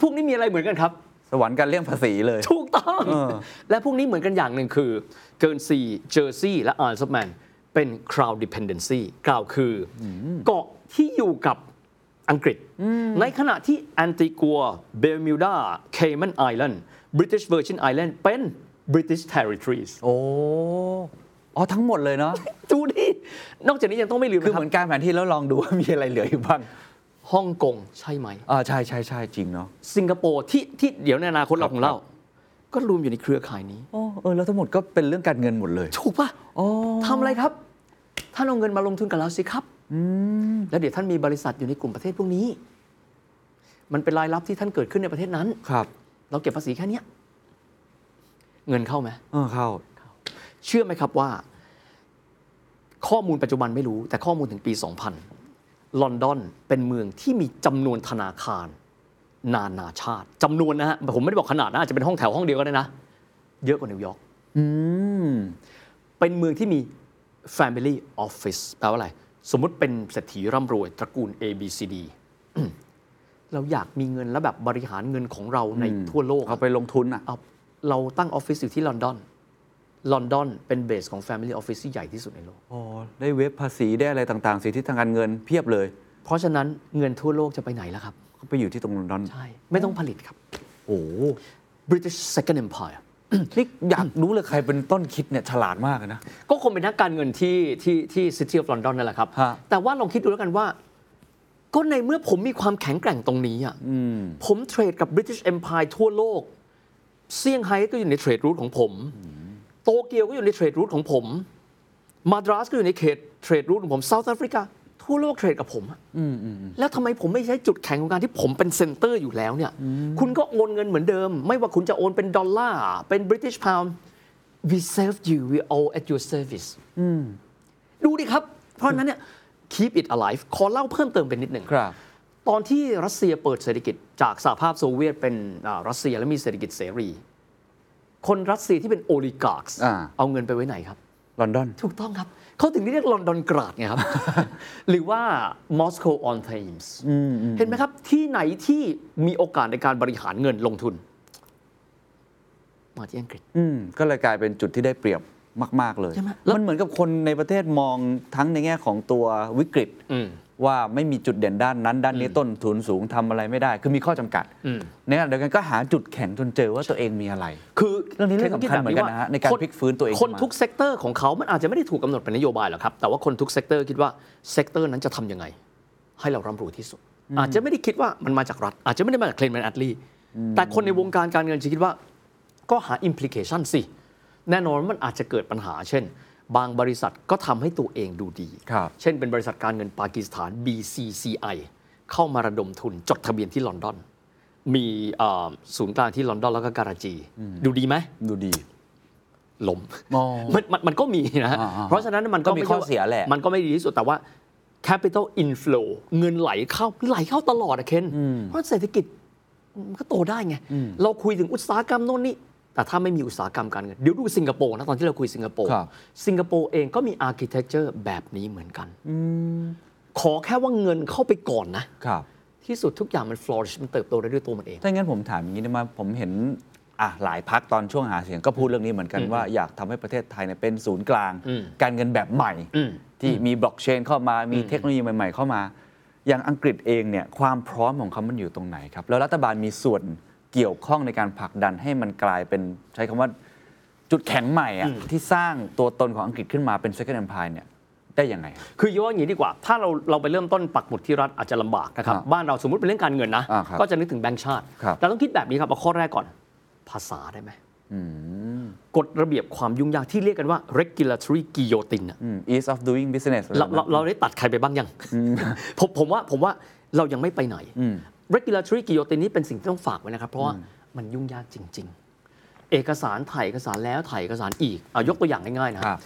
[0.00, 0.92] พวกนี้มีอะไรเหมือนกันครับ
[1.30, 3.30] สวรรค์การเลี่ยงภาษีเลย ถูกต้องเออ
[3.70, 4.90] และพวกนี้เหมือนกันอย่างหนึ่งคือ
[5.40, 5.78] เกินซี
[6.12, 7.28] เจอร์ซีย์และไอซ์แมน
[7.74, 10.04] เป็น Crown dependency กล่าวคืออ
[10.46, 11.56] เกาะที่อยู่กับ
[12.30, 12.56] อังกฤษ
[13.20, 14.60] ในขณะที่แอนติกัว
[15.00, 15.54] เบลมิวดา
[15.94, 16.80] เคมันไอแลนด์
[17.16, 18.40] บริ i ิชเวอร์จินไอแลนด์เป็น
[18.92, 20.14] British territories โอ้
[21.56, 22.34] อ๋อทั้งหมดเลยเนาะ
[22.72, 23.06] ดูดิ
[23.68, 26.60] นอกจากนี้ยังต้องไม่ลืมคือนะคเหรับเหมือนกางแผนที่แล้วลองดูว่ามีอะไรเหลืออยู่บ้าง
[27.32, 29.66] ฮ่องกงใช่ไหมอ่าใช่ใช่ใช่จริงเนาะ
[29.96, 31.94] สิงคโปร์ที่ที่เดี๋ยวในอนาคตเราคงเล่า
[32.74, 36.66] ก็รวมอยู่ในเครือข่ายนี้โอ้เออแล้วทั้งหมดก็เป็นเรื่องการเงินหมดเลยถูกปะโอ้
[37.06, 37.52] ทำอะไรครับ
[38.34, 39.64] ท่านเอาเงินมาลงทุนกับเราสิครับ
[40.70, 42.46] แล้วเดี๋ยวท่านมีบริษัทอยู่ในกลุ่มประเทศพวกนี้
[43.92, 45.86] มันเป็นรายรับที่ท่านเกิดขึ้นในประเทศนั้นครับ
[46.30, 47.02] เราเก็บภาษีแค่เนี้ย
[48.68, 49.68] เงินเข้าไหมเออเข้า
[50.66, 51.28] เชื่อไหมครับว่า
[53.08, 54.72] ข้อมูลปัจจุบันไม่รู้ แต่ข้อมูลถึงปี
[55.36, 56.38] 2000 ลอนดอน
[56.68, 58.66] เป็นเมืองที่มีจำนวนธนาคาร
[59.54, 62.86] นานาชาติจำนวนนะฮะผมไม่ได้บอกขนาดนะอาจจะเป็นห้องแถวห้องเดียวก็ได้นะ
[63.66, 64.18] เยอะกว่านิวยอร์ก
[64.56, 64.64] อื
[65.26, 65.28] ม
[66.18, 66.78] เป็นเมืองที่มี
[67.56, 67.94] Family
[68.26, 69.08] Office แปลว่าอะไร
[69.50, 71.96] สมมุติเป็นเศรษฐีร่ำรวยตระกูล A B C D
[72.56, 72.70] อืม
[73.52, 77.36] เราอยากมีเงินแล้วแบบบริหารเงินของเราในทั่วโลกเอาไปลงทุนอะเอา
[77.88, 79.16] เราตั้งออฟฟิศอยู่ที่ลอนดอน
[80.12, 82.78] ลอนดอนเป็นเบสของ Family Office ที่ใหญ่ที่สุดในโลกโอ้
[83.20, 85.86] ได้เว็บภาษีได้อะไรต่างๆ สิทธิทางการเงินเพียบเลย
[86.24, 86.66] เพราะฉะนั้น
[86.98, 90.36] เงินทั่วโลกจะไปไหนล่ะครับ ก็ไปอยู่ที่ตรงลอนดอน ใช่ ไม่ต้องผลิตครับ
[90.86, 90.98] โอ้
[91.90, 92.98] British Second Empire
[93.56, 96.20] นี่อยากรู้เลยใครเป็นต้นคิดเนี่ยฉลาดมากเลยนะ
[96.50, 100.66] ก็คงเป็นนักการเงินที่ที่ที่ City of London นั่นแหละครับฮะแต่ว่าลองคิดดูแล้วกันว่า
[101.74, 103.74] ก็ในเมื่อผมมีความแข็งแกร่งตรงนี้อะ
[104.44, 106.42] ผมเทรดกับ British Empire ทั่วโลก
[107.38, 108.92] เซี่ยงไฮ้ก็อยู่ใน trade route ของผม
[109.84, 111.24] โตเกียวก็อยู่ใน trade route ของผม
[112.30, 114.62] มาดรัสก็อยู่ในเขต trade route ของผม South Africa
[115.02, 115.98] ทั่วโลก trade กับผมอะ
[116.78, 119.72] แล้วทำไมผมไม่ใช้จุดแข็งของการที่ผมเป็น center อยู่แล้วเนี่ย
[120.20, 123.88] คุณก็โอนเงินเหมือนเดิม ไม่ว่าคุณจะโอนเป็นดอลลาร์ เป็น British Pound
[124.70, 126.68] we serve you we all at your service
[128.04, 128.42] ดูดิครับ
[128.76, 129.18] เพราะฉะนั้นเนี่ย
[129.74, 131.92] keep it alive ขอเล่าเพิ่มเติมเป็นนิดหนึ่งครับ
[132.48, 135.34] ตอนที่รัสเซียเปิดเศรษฐกิจจากสหภาพโซเวียตเป็น
[135.66, 137.08] อ่ารัสเซียและมีเศรษฐกิจเสรี
[138.28, 140.98] คนรัสเซียที่เป็นโอลิการ์อ่าเอาเงินไปไว้ไหนครับ
[141.40, 142.28] ลอนดอน ถูกต้องครับ
[142.58, 144.00] เขาถึงเรียกลอนดอนกราดไงครับ
[144.88, 145.20] หรือว่า
[145.80, 146.86] Moscow on Thames
[147.58, 148.82] เห็นไหมครับ ที่ไหนที่
[149.26, 150.94] มีโอกาสในการบริหารเงินลงทุน
[152.96, 155.20] มาที่อังกฤษอืมก็เลยกลายเป็นจุดที่ได้เปรียบ
[155.82, 157.96] มาก ๆ เลยใช่ไหมแล้วมันเหมือนกับคนในประเทศมอง
[158.36, 159.24] ทั้งในแง่ของตัว
[159.58, 160.28] วิกฤตอืม
[160.64, 164.78] ว่าไม่มีจุดเด่นด้านนั้น ด้านนี้ต้นทุนสูงทำอะไรไม่ได้ คือมีข้อจำกัดอืม
[165.08, 167.46] ในขณะเดียวกันก็หาจุดแข็งจนเจอว่าตัวเองมีอะไร
[167.78, 174.08] คือเรื่องนี้เรื่องสำคัญเหมือนกันนะฮะในการพลิกฟื้นตัวเองคนขึ้นมาทุก sector ของเขามันอาจจะไม่ได้ถูกกำหนดเป็นนโยบายหรอกครับ แต่ว่าคนทุก sector คิดว่า
[174.52, 175.44] sector นั้นจะทำยังไง
[176.20, 177.00] ให้เราร่ำรวยที่สุด
[177.38, 179.90] อาจจะไม่ได้คิดว่ามันมาจากรัฐ อาจจะไม่ได้มาจากเคลเมนต์แอตต์ลี
[180.56, 181.92] แต่คนในวงการการเงินจะคิดว่า
[182.70, 183.82] ก็หา implication สิ
[184.50, 186.04] แน่นอนมันอาจจะเกิดปัญหาเช่น
[186.56, 191.56] บางบริษัทก็ทำให้ตัวเองดูดี ครับ เช่นเป็นบริษัทการเงินปากีสถาน BCCI
[192.12, 193.96] เข้ามาระดมทุนจดทะเบียนที่ลอนดอน
[194.74, 194.86] มี
[195.18, 197.14] เอ่อศูนย์กลางที่ลอนดอนแล้วก็การาจี
[197.64, 197.96] ดูดีไหม
[198.28, 198.52] ดูดี
[199.68, 199.80] ล้ม
[200.14, 200.22] อ๋อ
[200.54, 204.16] มันมันมันก็มีนะฮะอ่าๆเพราะฉะนั้นมันก็ก็มีไใช่ข้อว่าเสียแหละ มันก็ไม่ดีที่สุดแต่ว่า
[204.88, 205.86] capital inflow
[206.18, 208.04] เงินไหลเข้าไหลเข้าตลอดอะเคน
[208.48, 209.04] เพราะเศรษฐกิจ
[209.88, 210.56] มันก็โตได้ไง
[211.02, 212.34] เราคุยถึงอุตสาหกรรมโน่นนี่
[212.74, 215.86] แต่ถ้าไม่มีอุตสาหกรรมการเงินเดี๋ยวดูสิงคโปร์นะตอนที่เราคุยสิงคโปร์ครับ
[216.26, 218.88] สิงคโปร์เองก็มี architecture แบบนี้เหมือนกัน
[220.20, 222.22] ขอแค่ว่าเงินเข้าไปก่อนนะครับ
[222.66, 226.32] ที่สุดทุกอย่างมัน flourish มันเติบโตได้ด้วยตัวมันเอง ถ้างั้นผมถามอย่างนี้ได้ไหมผมเห็น
[227.00, 235.60] อะหลายพักตอนช่วงหาเสียงก็พูดเรื่องนี้เหมือนกันว่าอยากทำให้ประเทศไทยเนี่ยเป็นศูนย์กลางอืมการเงินแบบใหม่อืมที่มีบล็อกเชนเข้ามามีเทคโนโลยีใหม่ ๆ เข้ามา
[236.28, 240.02] อย่างอังกฤษเองเนี่ยความพร้อมของเขามันอยู่ตรงไหนครับ แล้วรัฐบาลมีส่วน
[240.54, 242.62] เกี่ยวข้องในการผลักดันให้มันกลายเป็น
[242.94, 243.28] ใช้คำว่า
[244.10, 247.66] จุดแข็งใหม่อะที่สร้างตัวตนของอังกฤษขึ้นมาเป็น Second Empire เนี่ย
[248.16, 256.26] ได้ยังไงครับคือย้อนอย่างนี้ดีกว่า ถ้าเราเราไปเริ่มต้นปักหมุดที่รัฐอาจจะลำบากนะครับอ่าบ้านเราสมมติเป็นเรื่องการเงินนะอ่าครับก็จะนึกถึงแบงก์ชาติครับแต่ต้องคิดแบบนี้ครับเอาข้อแรกก่อน
[256.90, 257.50] ภาษาได้ไหม
[257.92, 258.00] อื
[258.62, 258.64] ม
[258.96, 264.88] กฎระเบียบความยุ่งยากที่เรียกกันว่า regulatory guillotine อะอืม ease of doing business เราเราเราได้ตัดใครไปบ้างยัง
[265.78, 266.52] ผมผมว่าผมว่า
[266.96, 267.56] เรายังไม่ไปไหน
[268.34, 270.52] regulatory guillotine นี้เป็นสิ่งที่ต้องฝากไว้นะครับ เพราะว่า
[270.96, 271.86] มันยุ่งยากจริง
[272.30, 275.98] ๆ เอกสารถ่ายเอกสารแล้วถ่ายเอกสารอีกเอายกตัวอย่างง่ายๆนะครับ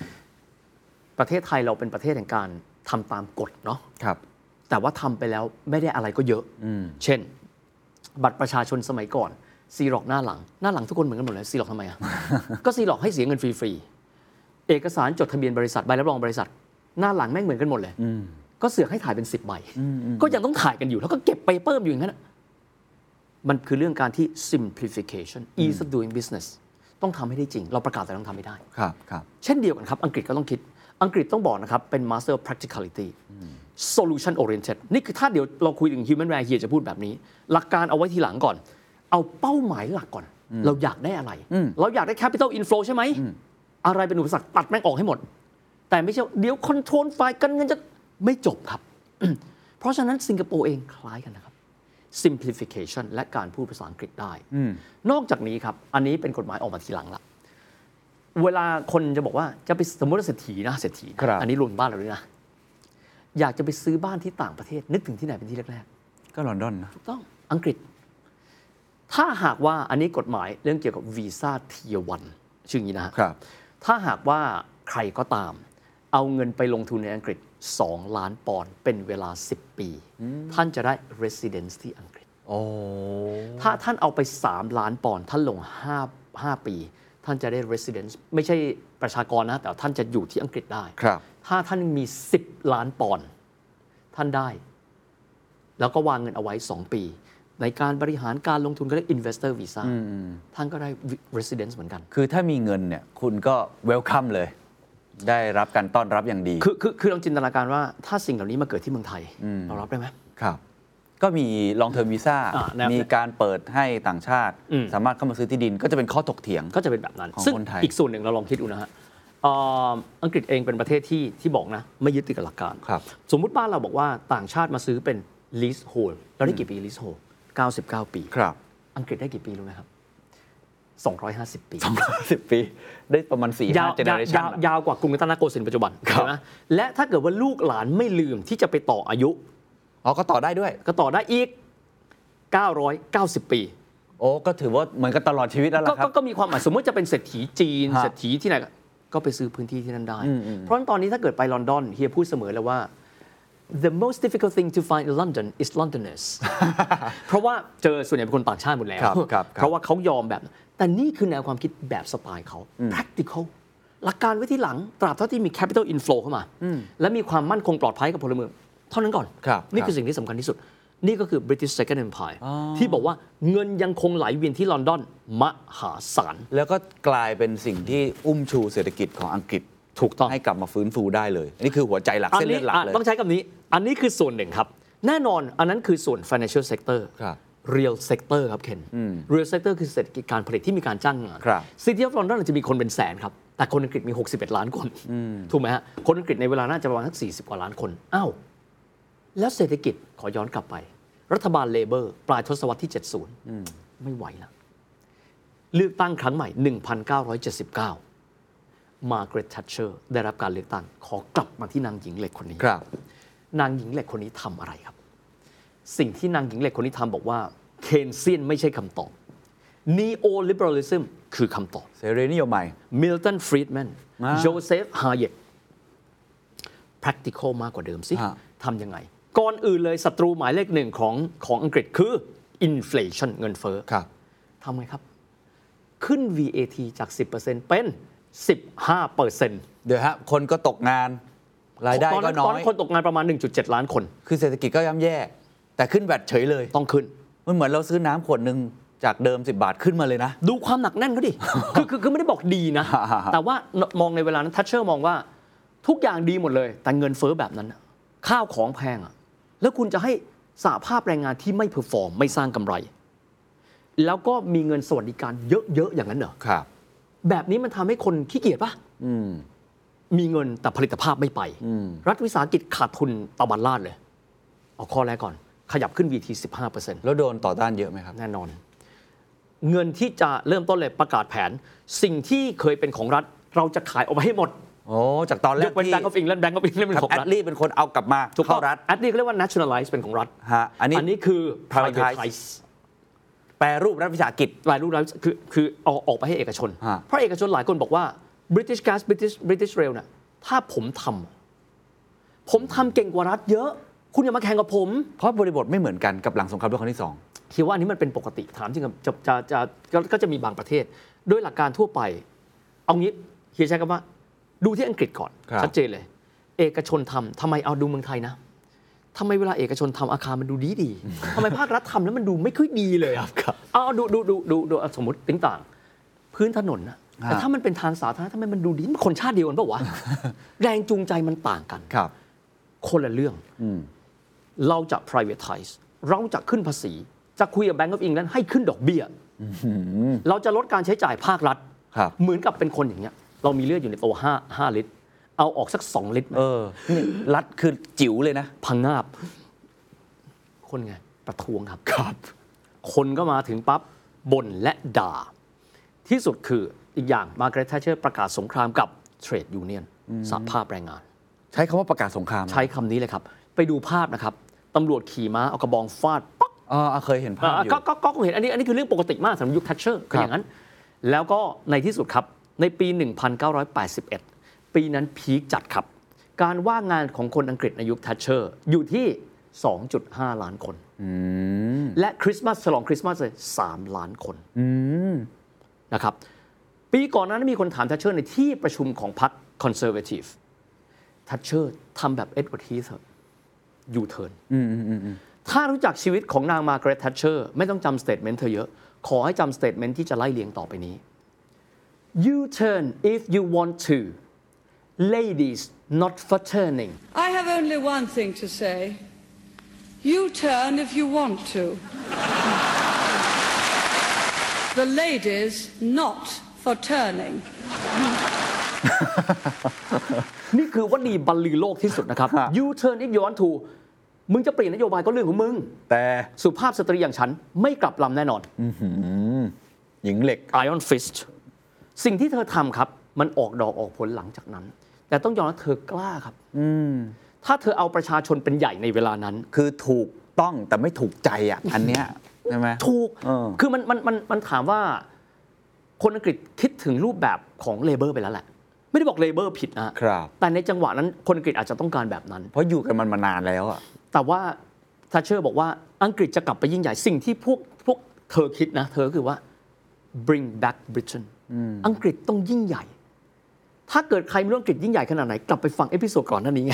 [1.18, 2.48] ประเทศไทยเราเป็นประเทศแห่งการ
[2.90, 4.16] ทำตามกฎเนาะครับ
[4.68, 6.42] แต่ว่าทำไปแล้วไม่ได้อะไรก็เยอะ
[7.04, 7.20] เช่น
[8.22, 9.30] บัตรประชาชนสมัยก่อน
[9.76, 11.98] ซีหลอกหน้าหลัง หน้าหลังทุกคนเหมือนกันหมดเลยซีหลอกทำไมอะ
[12.64, 16.48] ก็ซีหลอกให้เสียเงินฟรีๆเอกสารจดทะเบียนบริษัทใบรับรองบริษัท
[17.00, 17.94] หน้าหลังแม่งเหมือนกันหมดเลย
[18.62, 19.52] ก็เสือกให้ถ่ายเป็นสิบใบ
[20.22, 22.20] ก็ยังต้องถ่ายกันอยู่ แล้วก็เก็บไปเพิ่มอยู่อย่างนั้นอะ
[23.48, 26.46] มันคือเรื่องการที่ simplification ease of doing business
[27.02, 30.58] ต้องทำให้ได้จริง เราประกาศแต่ต้องทำให้ได้ครับครับเช่นเดียวกันครับ อังกฤษก็ต้องคิด
[31.02, 33.08] อังกฤษต้องบอกนะครับ เป็น master of practicality
[33.96, 37.12] solution oriented นี่คือถ้าเดี๋ยวเราคุยถึง human value เฮียจะพูดแบบนี้
[37.52, 38.56] หลักการเอาไว้ทีหลังก่อน
[39.10, 40.24] เอาเป้าหมายหลักก่อน
[40.66, 41.32] เราอยากได้อะไร
[41.80, 43.02] เราอยากได้ capital inflow ใช่ไหม
[43.86, 45.18] อะไรเป็นอุปสรรคตัดแม่งออกให้หมด
[45.90, 47.78] แต่ไม่ใช่ว่าเดี๋ยว control ฝ่ายการเงินจะ
[48.24, 48.80] ไม่จบครับ
[49.78, 51.54] เพราะฉะนั้นสิงคโปร์เองคล้ายกันนะครับ
[52.22, 54.32] simplification และการพูดภาษาอังกฤษได้
[55.10, 57.22] นอกจากนี้ครับ อันนี้เป็นกฎหมายออกมาทีหลังละ
[58.42, 62.22] เวลาคนจะบอกว่าจะไปสมมติว่าเศรษฐีนะเศรษฐีนะครับอันนี้รวมบ้านเราด้วยนะ
[63.38, 65.84] อยากจะไปซื้อบ้านที่ต่างประเทศ นึกถึงที่ไหนเป็นที่แรก
[66.34, 67.20] ก็ลอนดอนนะๆถูกต้อง
[67.52, 67.76] อังกฤษ
[69.14, 72.22] ถ้าหากว่าอันนี้กฎหมายเรื่องเกี่ยวกับวีซ่าเทียวัน
[72.70, 73.34] ชื่ออย่างนี้นะฮะครับ
[73.84, 74.40] ถ้าหากว่า
[74.90, 75.52] ใครก็ตาม
[76.12, 79.88] เอาเงินไปลงทุนในอังกฤษ 2 ล้านปอนด์เป็นเวลา 10 ปี
[80.54, 80.92] ท่านจะได้
[81.22, 82.60] residence ที่อังกฤษโอ้
[83.60, 85.58] ถ้าท่านเอาไป 3 ล้านปอนด์ท่านลง
[86.00, 86.76] 5 5 ปี
[87.24, 88.56] ท่านจะได้ residence ไม่ใช่
[89.02, 92.04] ประชากรนะ แต่ท่านจะอยู่ที่อังกฤษได้ครับถ้าท่านมี
[92.38, 93.26] 10 ล้านปอนด์
[94.16, 94.48] ท่านได้
[95.80, 97.02] แล้วก็วางเงินเอาไว้ 2 ปี
[97.60, 99.82] ในการบริหารการลงทุนก็เรียก investor visa
[100.54, 100.88] ท่านก็ได้
[101.38, 103.56] residence เหมือนกัน คือถ้ามีเงินเนี่ยคุณก็
[103.86, 104.48] เวลคัมเลย
[105.28, 109.22] ได้รับการต้อนรับอย่างดี คือคือคือลองจินตนาการว่าถ้าสิ่งเหล่านี้มาเกิดที่เมืองไทย
[109.68, 110.06] เรารับได้ไหม
[110.42, 110.56] ครับ
[111.22, 111.46] ก็มี
[111.80, 118.88] ลองเทอมวีซ่า อ่าแนวมีการเปิดให้ต่างชาติ อืม สามารถเข้ามาซื้อที่ดินก็จะเป็นข้อถกเถียง ก็จะเป็นแบบนั้น ของซึ่งคนไทย อีกส่วนหนึ่งเราลองคิดดูนะฮะ
[119.42, 119.52] เอ่
[119.90, 119.92] อ
[120.22, 123.00] อังกฤษเองเป็นประเทศที่ที่บอกนะ ไม่ยึดติดกับหลักการ ครับ
[123.32, 125.16] สมมุติบ้านเราบอกว่าต่างชาติมาซื้อเป็น
[125.62, 127.18] leasehold เราได้กี่ปี leasehold
[127.66, 128.54] 99 ปี ครับ
[128.96, 129.86] อังกฤษได้กี่ปีรู้ไหมครับ
[131.06, 131.78] 250 ปี
[132.30, 132.60] สิบปี
[133.10, 136.32] ได้ประมาณสี่ห้ายาวเจเนอเรชัยานวยาวกว่ากรุงรัตนโกสินทร์ปัจจุบันครับ ใช่ไหม
[136.74, 139.30] และถ้าเกิดว่าลูกหลานไม่ลืมที่จะไปต่ออายุ
[140.04, 141.48] อ๋อ ก็ต่อได้ด้วย ก็ต่อได้อีก
[142.68, 143.60] 990 ปี
[144.20, 148.68] โอ้ ก็ถือว่าเหมือนกันตลอดชีวิตแล้วก็ล่ะครัก็บก็มีความหมายสมมติจะเป็นเศรษฐีจีน ฮะเศรษฐีที่ไหนก็
[149.14, 150.18] ก็ไปซื้อพื้นที่ที่นั่นได้
[150.60, 152.78] เพราะฉะนั้นตอนนี้ถ้าเกิดไปลอนดอนเฮียพูดเสมอเลยว่า
[153.84, 156.24] the most difficult thing to find in London is Londoners
[157.28, 160.42] เพราะว่าเจอส่วนใหญ่เป็นคนต่างชาติหมดแล้ว ครับครับครับ เพราะว่าเขายอมแบบ
[160.78, 162.58] แต่นี่คือแนวความคิดแบบสไตล์เขา
[162.92, 163.44] practical
[164.04, 166.42] หลักการไว้ที่หลัง ตราบเท่าที่มี capital inflow เข้ามา
[167.00, 168.50] และมีความมั่นคงปลอดภัยกับพลเมือง
[168.90, 170.56] เท่านั้นก่อนครับนี่ครับคือสิ่งที่สำคัญที่สุด
[171.06, 172.38] นี่ก็คือ British Second Empire
[172.78, 173.14] ที่บอกว่า
[173.50, 175.00] เงินยังคงไหลเวียนที่ลอนดอน
[175.42, 175.44] ม
[175.78, 176.76] หาศาล แล้วก็
[177.08, 179.62] กลายเป็นสิ่งที่อุ้มชูเศรษฐกิจของอังกฤษ
[180.00, 183.40] ถูกต้องให้กลับมาฟื้นฟูได้เลยอันนี้คือหัวใจหลักอัเส้นนี้เลือดหลักอะเลยต้องใช้คำนี้
[183.74, 184.66] อันนี้คือส่วนหนึ่งครับ
[185.06, 187.00] แน่นอนอันนั้นคือส่วน financial sector
[187.68, 188.80] ครับ real sector ครับเคน
[189.32, 194.88] real sector คือเศรษฐกิจการผลิตที่มีการจ้างงานครับ City of London จะมีคนเป็นแสนครับ แต่คนอังกฤษมี 61 ล้านคน
[195.50, 198.30] ถูกไหมฮะ คนอังกฤษในเวลาน่าจะประมาณสัก40 กว่าล้านคน อ้าว
[199.38, 200.74] แล้วเศรษฐกิจขอย้อนกลับไป
[201.32, 202.90] รัฐบาลเลเบอร์ปลายทศวรรษที่
[203.46, 204.52] 70 ไม่ไหวแล้ว
[205.76, 206.48] เลือกตั้งครั้งใหม่
[208.14, 212.80] 1979 มาร์กาเร็ตทัชเชอร์ได้รับการเลือกตั้งขอกลับมาที่นางหญิงเหล็กคนนี้ครับ
[213.60, 214.96] นางหญิงเหล็กคนนี้ทำอะไรครับ
[215.96, 217.38] สิ่งที่นางหญิงเหล็กคนนี้ทำบอกว่า
[217.82, 219.10] Keynesian ไม่ใช่คำตอบ
[219.98, 221.02] neo liberalism
[221.36, 222.64] คือคำตอบเสรีนิยมใหม่
[223.02, 223.88] มิลตันฟรีดแมน
[224.24, 225.32] อ่าโจเซฟฮาเยก
[227.04, 228.34] practical มากกว่าเดิมสิฮะ
[228.64, 228.96] ทำยังไง
[229.38, 231.14] ก่อนอื่นเลยศัตรูหมายเลขหนึ่งของ
[231.46, 232.12] ของอังกฤษคือ
[232.68, 234.06] inflation เงินเฟ้อครับ
[234.64, 235.02] ทำไงครับ
[236.04, 237.08] ขึ้น VAT จาก
[237.38, 237.86] 10%เป็น
[238.50, 241.08] 15%เปอร์เซ็นต์เดี๋ยวฮะ คนก็ตกงาน
[241.86, 245.16] รายได้ตอนก็นั้นน้ตออนยนั้นคนตกงานประมาณ 1.7 ล้านคน คือเศรษฐกิจก็ย่ำแย่
[245.78, 247.04] แต่ขึ้นแบตเฉยเลย ต้องขึ้น
[247.46, 248.58] มันเหมือนเราซื้อน้ำขวดหนึ่ง
[249.04, 251.32] จากเดิม 10 บาทขึ้นมาเลยนะ ดูความหนักแน่นเขาดิ
[251.76, 253.54] คือคือคือไม่ได้บอกดีนะฮะฮะฮะแต่ว่า
[254.00, 255.14] มองในเวลานั้นทัชเชอร์มองว่า
[255.88, 257.78] ทุกอย่างดีหมดเลย แต่เงินเฟ้อแบบนั้นน่ะ
[258.28, 259.12] ข้าวของแพงอะ
[259.62, 260.12] แล้วคุณจะให้
[260.64, 262.74] สหภาพแรงงานที่ไม่ perform ไม่สร้างกำไร
[264.04, 265.32] แล้วก็มีเงินสวัสดิการ
[265.74, 266.64] เยอะๆอย่างนั้นเหรอครับ
[267.30, 268.72] แบบนี้มันทำให้คนขี้เกียจปะ
[269.04, 269.28] อืม
[270.18, 273.96] มีเงินแต่ผลิตภาพไม่ไปอืมรัฐวิสาหกิจขาดทุนตะบันลาดเลย
[274.76, 275.34] เอาข้อแรกก่อน
[275.72, 276.28] ขยับขึ้น VAT
[276.66, 278.48] 15%แล้วโดนต่อต้านเยอะไหมครับ แน่นอน
[279.70, 281.50] เงินที่จะเริ่มต้นเลยประกาศแผน
[282.02, 283.24] สิ่งที่เคยเป็นของรัฐ
[283.56, 284.50] เราจะขายออกไปให้หมด
[284.86, 284.98] โอ้
[285.30, 291.42] จากตอนแรยกกเว้นที่ Bank of England Bank of England เป็นของแอรัดฐลี่เป็นคนเอากลับมาถูกต้เข้าองรัฐแอดนี่เรียกว่า nationalize เป็นของรัฐฮะอันนี้ อันนี้คือ
[291.72, 292.40] privatize privatize
[293.58, 298.04] แปรรูปรัฐวิสาหกิจ รายรูปแล้วคือคือเอาออกไปให้เอกชน ฮะ เพราะเอกชนหลายคนบอกว่า
[298.54, 300.06] British Gas British British Rail เนี่ย
[300.46, 303.70] ถ้าผมทำผมทำเก่งกว่ารัฐเยอะ
[304.20, 304.88] คุณอย่ามาแข่งกับผม
[305.18, 307.12] เพราะบริบทไม่เหมือนกันกับหลังสงครามโลกครั้งที่สอง
[307.54, 309.58] คิดว่าอันนี้มันเป็นปกติถามจริงๆจะจะจะ
[309.92, 310.84] จะก็จะมีบางประเทศ
[311.28, 312.00] โดยหลักการทั่วไป
[312.86, 313.12] เอางี้
[313.54, 314.00] เฮียใช้คำว่า
[314.64, 316.04] ดูที่อังกฤษก่อนครับชัดเจนเลย
[316.58, 318.34] เอกชนทำทำไมเอาดูเมืองไทยนะ
[319.18, 323.28] ทำไมเวลาเอกชนทำอาคารมันดูดีดีๆทำไมภาครัฐทำแล้วมันดูไม่ค่อยดีเลยอะ
[323.72, 325.60] เอาเอาดูดูดูดูดูเอาสมมติติ้งต่าง
[326.34, 329.80] พื้นถนนนะแต่ถ้ามันเป็นทางสาธารณะทำไมมันดูดีมันคนชาติเดียวกันเปล่าวะ
[330.62, 332.10] แรงจูงใจมันต่างกันครับ
[332.88, 333.34] คนละเรื่อง
[334.68, 335.70] เราจะ privatize
[336.10, 336.92] เราจะขึ้นภาษี
[337.40, 339.02] จะคุยกับ Bank of England ให้ขึ้นดอกเบี้ย
[340.28, 341.56] เราจะลดการใช้จ่ายภาครัฐ
[341.96, 344.90] ครับเหมือนกับเป็นคนอย่างเงี้ย เรามีเลือดอยู่ในตัว5 5ลิตร
[345.38, 346.62] เอาออกสัก 2 ลิตรไหมเออ
[346.96, 347.04] นี่
[347.34, 349.04] รัฐคือจิ๋วเลยนะ พังงาบ
[350.70, 350.94] คนไง
[351.26, 352.16] ประท้วงครับครับ
[352.94, 353.80] คนก็มาถึงปั๊บ
[354.32, 355.12] บ่นและด่า
[356.08, 356.62] ที่สุดคือ
[356.96, 358.88] อีกอย่างมาร์กาเร็ตแทชเชอร์ประกาศสงครามกับ
[359.22, 359.84] trade union
[360.30, 361.02] สหภาพแรงงาน
[361.52, 363.22] ใช้คำว่าประกาศสงครามนะใช้คำนี้เลยครับ
[363.56, 364.34] ไปดูภาพนะครับ
[364.78, 370.44] ตำรวจขี่ม้าเอากระบองฟาดป๊อกอ๋อเคยเห็นภาพอยู่ก็ก็ก็คงเห็นอันนี้อันนี้คือเรื่องปกติมากสำหรับยุคทัชเชอร์ครับเป็นอย่างนั้น
[371.10, 372.24] แล้วก็ในที่สุดครับ
[372.60, 372.88] ในปี
[373.60, 375.84] 1981 ปีนั้น peak จัดครับ
[376.42, 379.06] การว่างงานของคนอังกฤษในยุคทัชเชอร์อยู่ที่
[379.74, 380.74] 2.5 ล้านคน
[382.00, 383.32] และคริสต์มาสฉลองคริสต์มาสเลย
[383.64, 384.36] 3ล้านคน
[385.94, 386.14] นะครับ
[386.92, 390.22] ปีก่อนนั้นมีคนถามทัชเชอร์ในที่ประชุมของพรรคคอนเซอร์เวทีฟ
[391.28, 392.84] ทัชเชอร์ทำแบบเอ็ดเวิร์ดฮีส
[393.94, 394.32] ยูเทิร์น
[395.50, 398.68] ถ้ารู้จักชีวิตของนางมาร์กาเร็ตทัชเชอร์ไม่ต้องจำ statement เธอเยอะ
[399.08, 400.96] ขอให้จำ statement ที่จะไล่เรียงต่อไปนี้
[402.26, 402.84] You turn
[403.14, 403.98] if you want to
[405.16, 405.60] lady's
[406.02, 406.92] not for turning
[407.26, 408.78] I have only one thing to say.
[410.02, 411.64] You turn if you want to.
[414.80, 416.24] The ladies not
[416.62, 417.42] for turning.
[420.58, 423.50] นี่คือวลีบรรลือโลกที่สุดนะครับ You turn if you want to
[424.32, 425.54] มึงจะเปลี่ยนนโยบายก็เรื่องของมึง
[425.90, 426.02] แต่
[426.42, 427.30] สุภาพสตรีอย่างฉัน
[427.62, 428.40] ไม่กลับลำแน่นอน
[430.04, 431.16] หญิงเหล็ก Iron Fist
[432.04, 432.88] สิ่งที่เธอทำครับ
[433.20, 434.64] มันออกดอกออกผลหลังจากนั้น
[435.08, 436.34] แต่ต้องยอมรับเธอกล้าครับ
[437.44, 440.08] ถ้าเธอเอาประชาชนเป็นใหญ่ในเวลานั้น คือถูก
[440.40, 442.04] ต้องแต่ไม่ถูกใจอะ อันเนี้ย
[442.50, 444.80] ใช่ไหมถูกเออคือมันมันมันมันถามว่า
[446.02, 448.46] คนอังกฤษคิดถึงรูปแบบของเลเบอร์ไปแล้วแหละ
[448.90, 453.80] ไม่ได้บอกเลเบอร์ผิดนะครับ แต่ในจังหวะนั้นคนอังกฤษอาจจะต้องการแบบนั้น เพราะอยู่กันมันมานานแล้วอะ
[454.12, 454.40] แต่ว่า
[455.12, 455.68] ทัชเชอร์บอกว่า
[456.04, 457.98] อังกฤษจะกลับไปยิ่งใหญ่สิ่งที่พวกพวก
[458.30, 459.36] เธอคิดนะ เธอคือว่า
[460.26, 461.24] bring back Britain
[461.86, 462.84] อังกฤษต้องยิ่งใหญ่
[463.92, 466.72] ถ้าเกิดใครไม่รู้อังกฤษยิ่งใหญ่ขนาดไหน กลับไปฟัง episode ก่อนหน้านี้ไง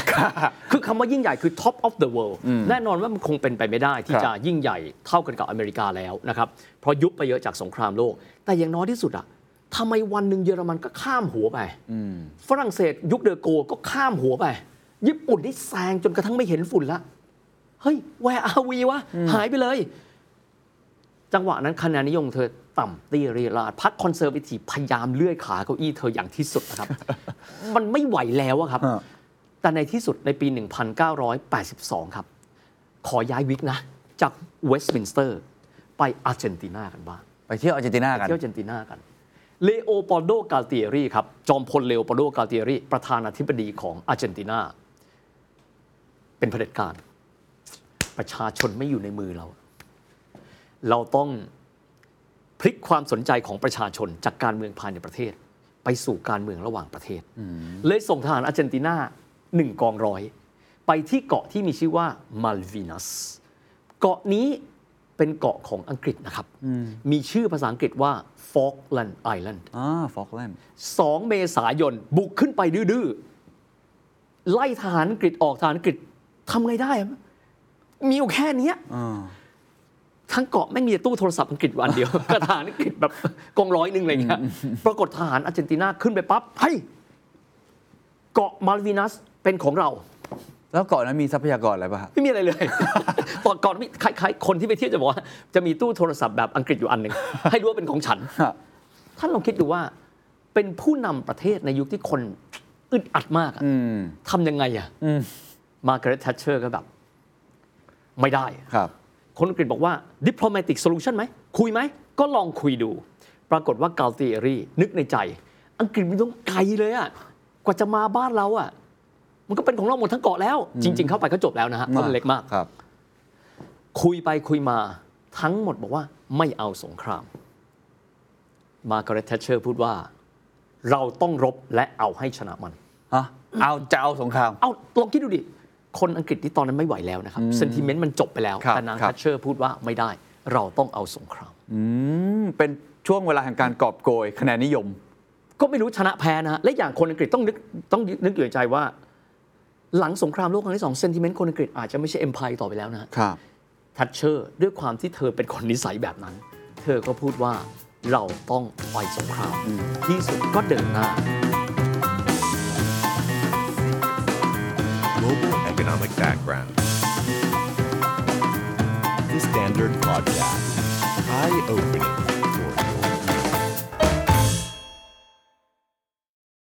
[0.70, 2.36] คือคำว่ายิ่งใหญ่คือ top of the world
[2.70, 6.48] แน่นอนว่ามันคงเป็นไปไม่ได้ที่ครับจะยิ่งใหญ่เท่ากันกับอเมริกาแล้วนะครับ
[6.80, 8.12] เพราะยุบไปเยอะจากสงครามโลก
[8.44, 9.26] แต่อย่างน้อยที่สุดอะ
[9.76, 11.58] ทำไมวันหนึ่งเยอรมันก็ข้ามหัวไป
[12.48, 14.46] ฝรั่งเศสยุคเดอโกก็ข้ามหัวไป
[15.06, 17.00] ญี่ปุ่นนี่แซงจนกระทั่งไม่เห็นฝุ่นละ
[17.82, 19.00] เฮ้ย where are we วะ
[19.32, 19.78] หายไปเลย
[21.34, 22.48] จังหวะนั้นคะแนนนิยมเธอ
[22.78, 26.88] ต่ำเตี้ยเรียราดพรรคคอนเซอร์เวทีฟพยายามเลื่อยขาเก้าอี้เธออย่างที่สุดนะครับ
[27.74, 29.00] มันไม่ไหวแล้วอะครับฮะ
[29.60, 30.46] แต่ในที่สุดในปี
[31.32, 32.26] 1982 ครับ
[33.08, 33.78] ขอย้ายวิกนะ
[34.20, 34.32] จาก
[34.66, 35.40] เวสต์มินสเตอร์
[35.98, 38.98] ไปอาร์เจนตินากันบ้าง ไปเที่ยวอาร์เจนตินากันเที่ยวอาร์เจนตินากัน
[39.64, 44.60] เลโอปอลโดกาเตียรีครับจอมพลเลโอปอลโดกาเตียรีประธานาธิบดีของอาร์เจนตินา
[46.38, 46.94] เป็นเผด็จการ
[48.16, 49.46] ประชาชนไม่อยู่ในมือเรา
[50.88, 51.28] เราต้อง
[52.60, 55.32] พลิกความสนใจของประชาชนจากการเมืองภายในประเทศ
[55.84, 57.22] ไปสู่การเมืองระหว่างประเทศ
[57.86, 58.94] เลยส่งทหารอาร์เจนตินา
[59.56, 60.22] หนึ่งกองร้อย
[60.86, 62.06] ไปที่เกาะที่มีชื่อว่า
[62.42, 63.08] มาลวีนัส
[64.00, 64.46] เกาะนี้
[65.16, 66.46] เป็นเกาะของอังกฤษนะครับ
[67.10, 68.12] มีชื่อภาษาอังกฤษว่า
[68.52, 70.58] Falkland Island อ่าฟอกแลนด์
[70.92, 72.60] 2เมษายน บุกขึ้นไป
[72.92, 75.96] ดื้อๆ ไล่ทหารอังกฤษออกทหารอังกฤษ
[76.50, 77.08] ทำไงได้อะ
[78.08, 78.76] มีอยู่แค่เนี้ย
[80.32, 83.12] ทั้งเกาะไม่งมีแต่ตู้โทรศัพท์อังกฤษอยู่อันเดียวกระทหารอังกฤษแบบ
[83.58, 84.40] กองร้อยหนึ่งอะไรเงี้ย
[84.86, 86.76] ปรากฏทหารอาร์เจนตินาขึ้นไปปั๊บเฮ้ย
[88.34, 89.12] เกาะมาลวีนัส
[89.42, 89.88] เป็นของเรา
[90.74, 92.64] แล้วเกาะนั้นมีทรัพยากรอะไรป่ะฮะ ไม่มีอะไรเลย
[93.44, 95.20] ตอนก่อนมีคล้ายๆคนที่ไปเที่ยวจะบอกว่า
[95.54, 97.12] จะมีตู้โทรศัพท์แบบอังกฤษอยู่อันหนึ่ง
[97.50, 98.54] ให้รู้ว่าเป็นของฉัน ฮะ
[99.18, 99.80] ท่านลองคิดดูว่า
[100.54, 102.20] เป็นผู้นำประเทศในยุคที่คน
[102.92, 103.96] อึดอัดมากอะอืม
[104.30, 104.86] ทำยังไงอะ
[105.88, 106.84] มาร์กาเร็ตแทชเชอร์ก็แบบ
[108.20, 108.88] ไม่ได้ ครับ
[109.38, 109.92] คนอังกฤษบอกว่า
[110.26, 111.24] diplomatic solution ไหม
[111.58, 111.80] คุยไหม
[112.18, 112.90] ก็ลองคุยดู
[113.50, 115.16] ปรากฏว่าเกาเตียรี่นึกในใจ
[115.80, 117.08] อังกฤษมันต้องไกลเลยอะ
[117.64, 118.68] กว่าจะมาบ้านเราอะ
[119.48, 122.66] มันก็เป็นของเราหมดทั้งเกาะแล้ว จริง ๆ เข้าไปก็จบแล้วนะฮะเพราะมันเล็กมากครับ
[124.02, 124.78] คุยไปคุยมา
[125.40, 126.02] ทั้งหมดบอกว่า
[126.38, 127.24] ไม่เอาสงคราม
[128.90, 129.92] มาร์กาเร็ตแทชเชอร์พูดว่า
[130.90, 132.72] เราต้องรบและเอาให้ชนะมัน
[133.14, 133.24] ฮะ
[133.62, 134.70] เอาจะเอาสงคราม เอา
[135.00, 135.40] ลองคิดดูดิ
[136.00, 140.10] คนอังกฤษที่ตอนนั้นไม่ไหวแล้วนะครับ sentiment มันจบไปแล้ว ครับแต่นางครับแทชเชอร์พูดว่าไม่ได้
[140.52, 141.80] เราต้องเอาสงคราม อื
[142.42, 142.70] มเป็น
[143.06, 144.86] ช่วงเวลาแห่งการกอบโกยคะแนนนิยม
[145.60, 147.56] ก็ไม่รู้ชนะแพ้นะฮะและอย่างคนอังกฤษต้องนึก
[147.92, 148.82] ต้องนึกอยู่ในใจว่า
[149.98, 153.36] หลังสงครามโลกครั้งที่สอง sentiment คนอังกฤษอาจจะไม่ใช่ empire ต่อไปแล้วนะฮะครับ
[153.96, 156.34] ทัชเชอร์ด้วยความที่เธอเป็นคนนิสัยแบบนั้น
[156.82, 157.54] เธอก็พูดว่า
[158.12, 159.56] เราต้องไปสงคราม
[160.06, 161.08] ที่สุดก็เดินหน้า
[165.18, 166.70] Global economic background.
[169.32, 170.64] The Standard Podcast.
[171.40, 172.23] Eye opening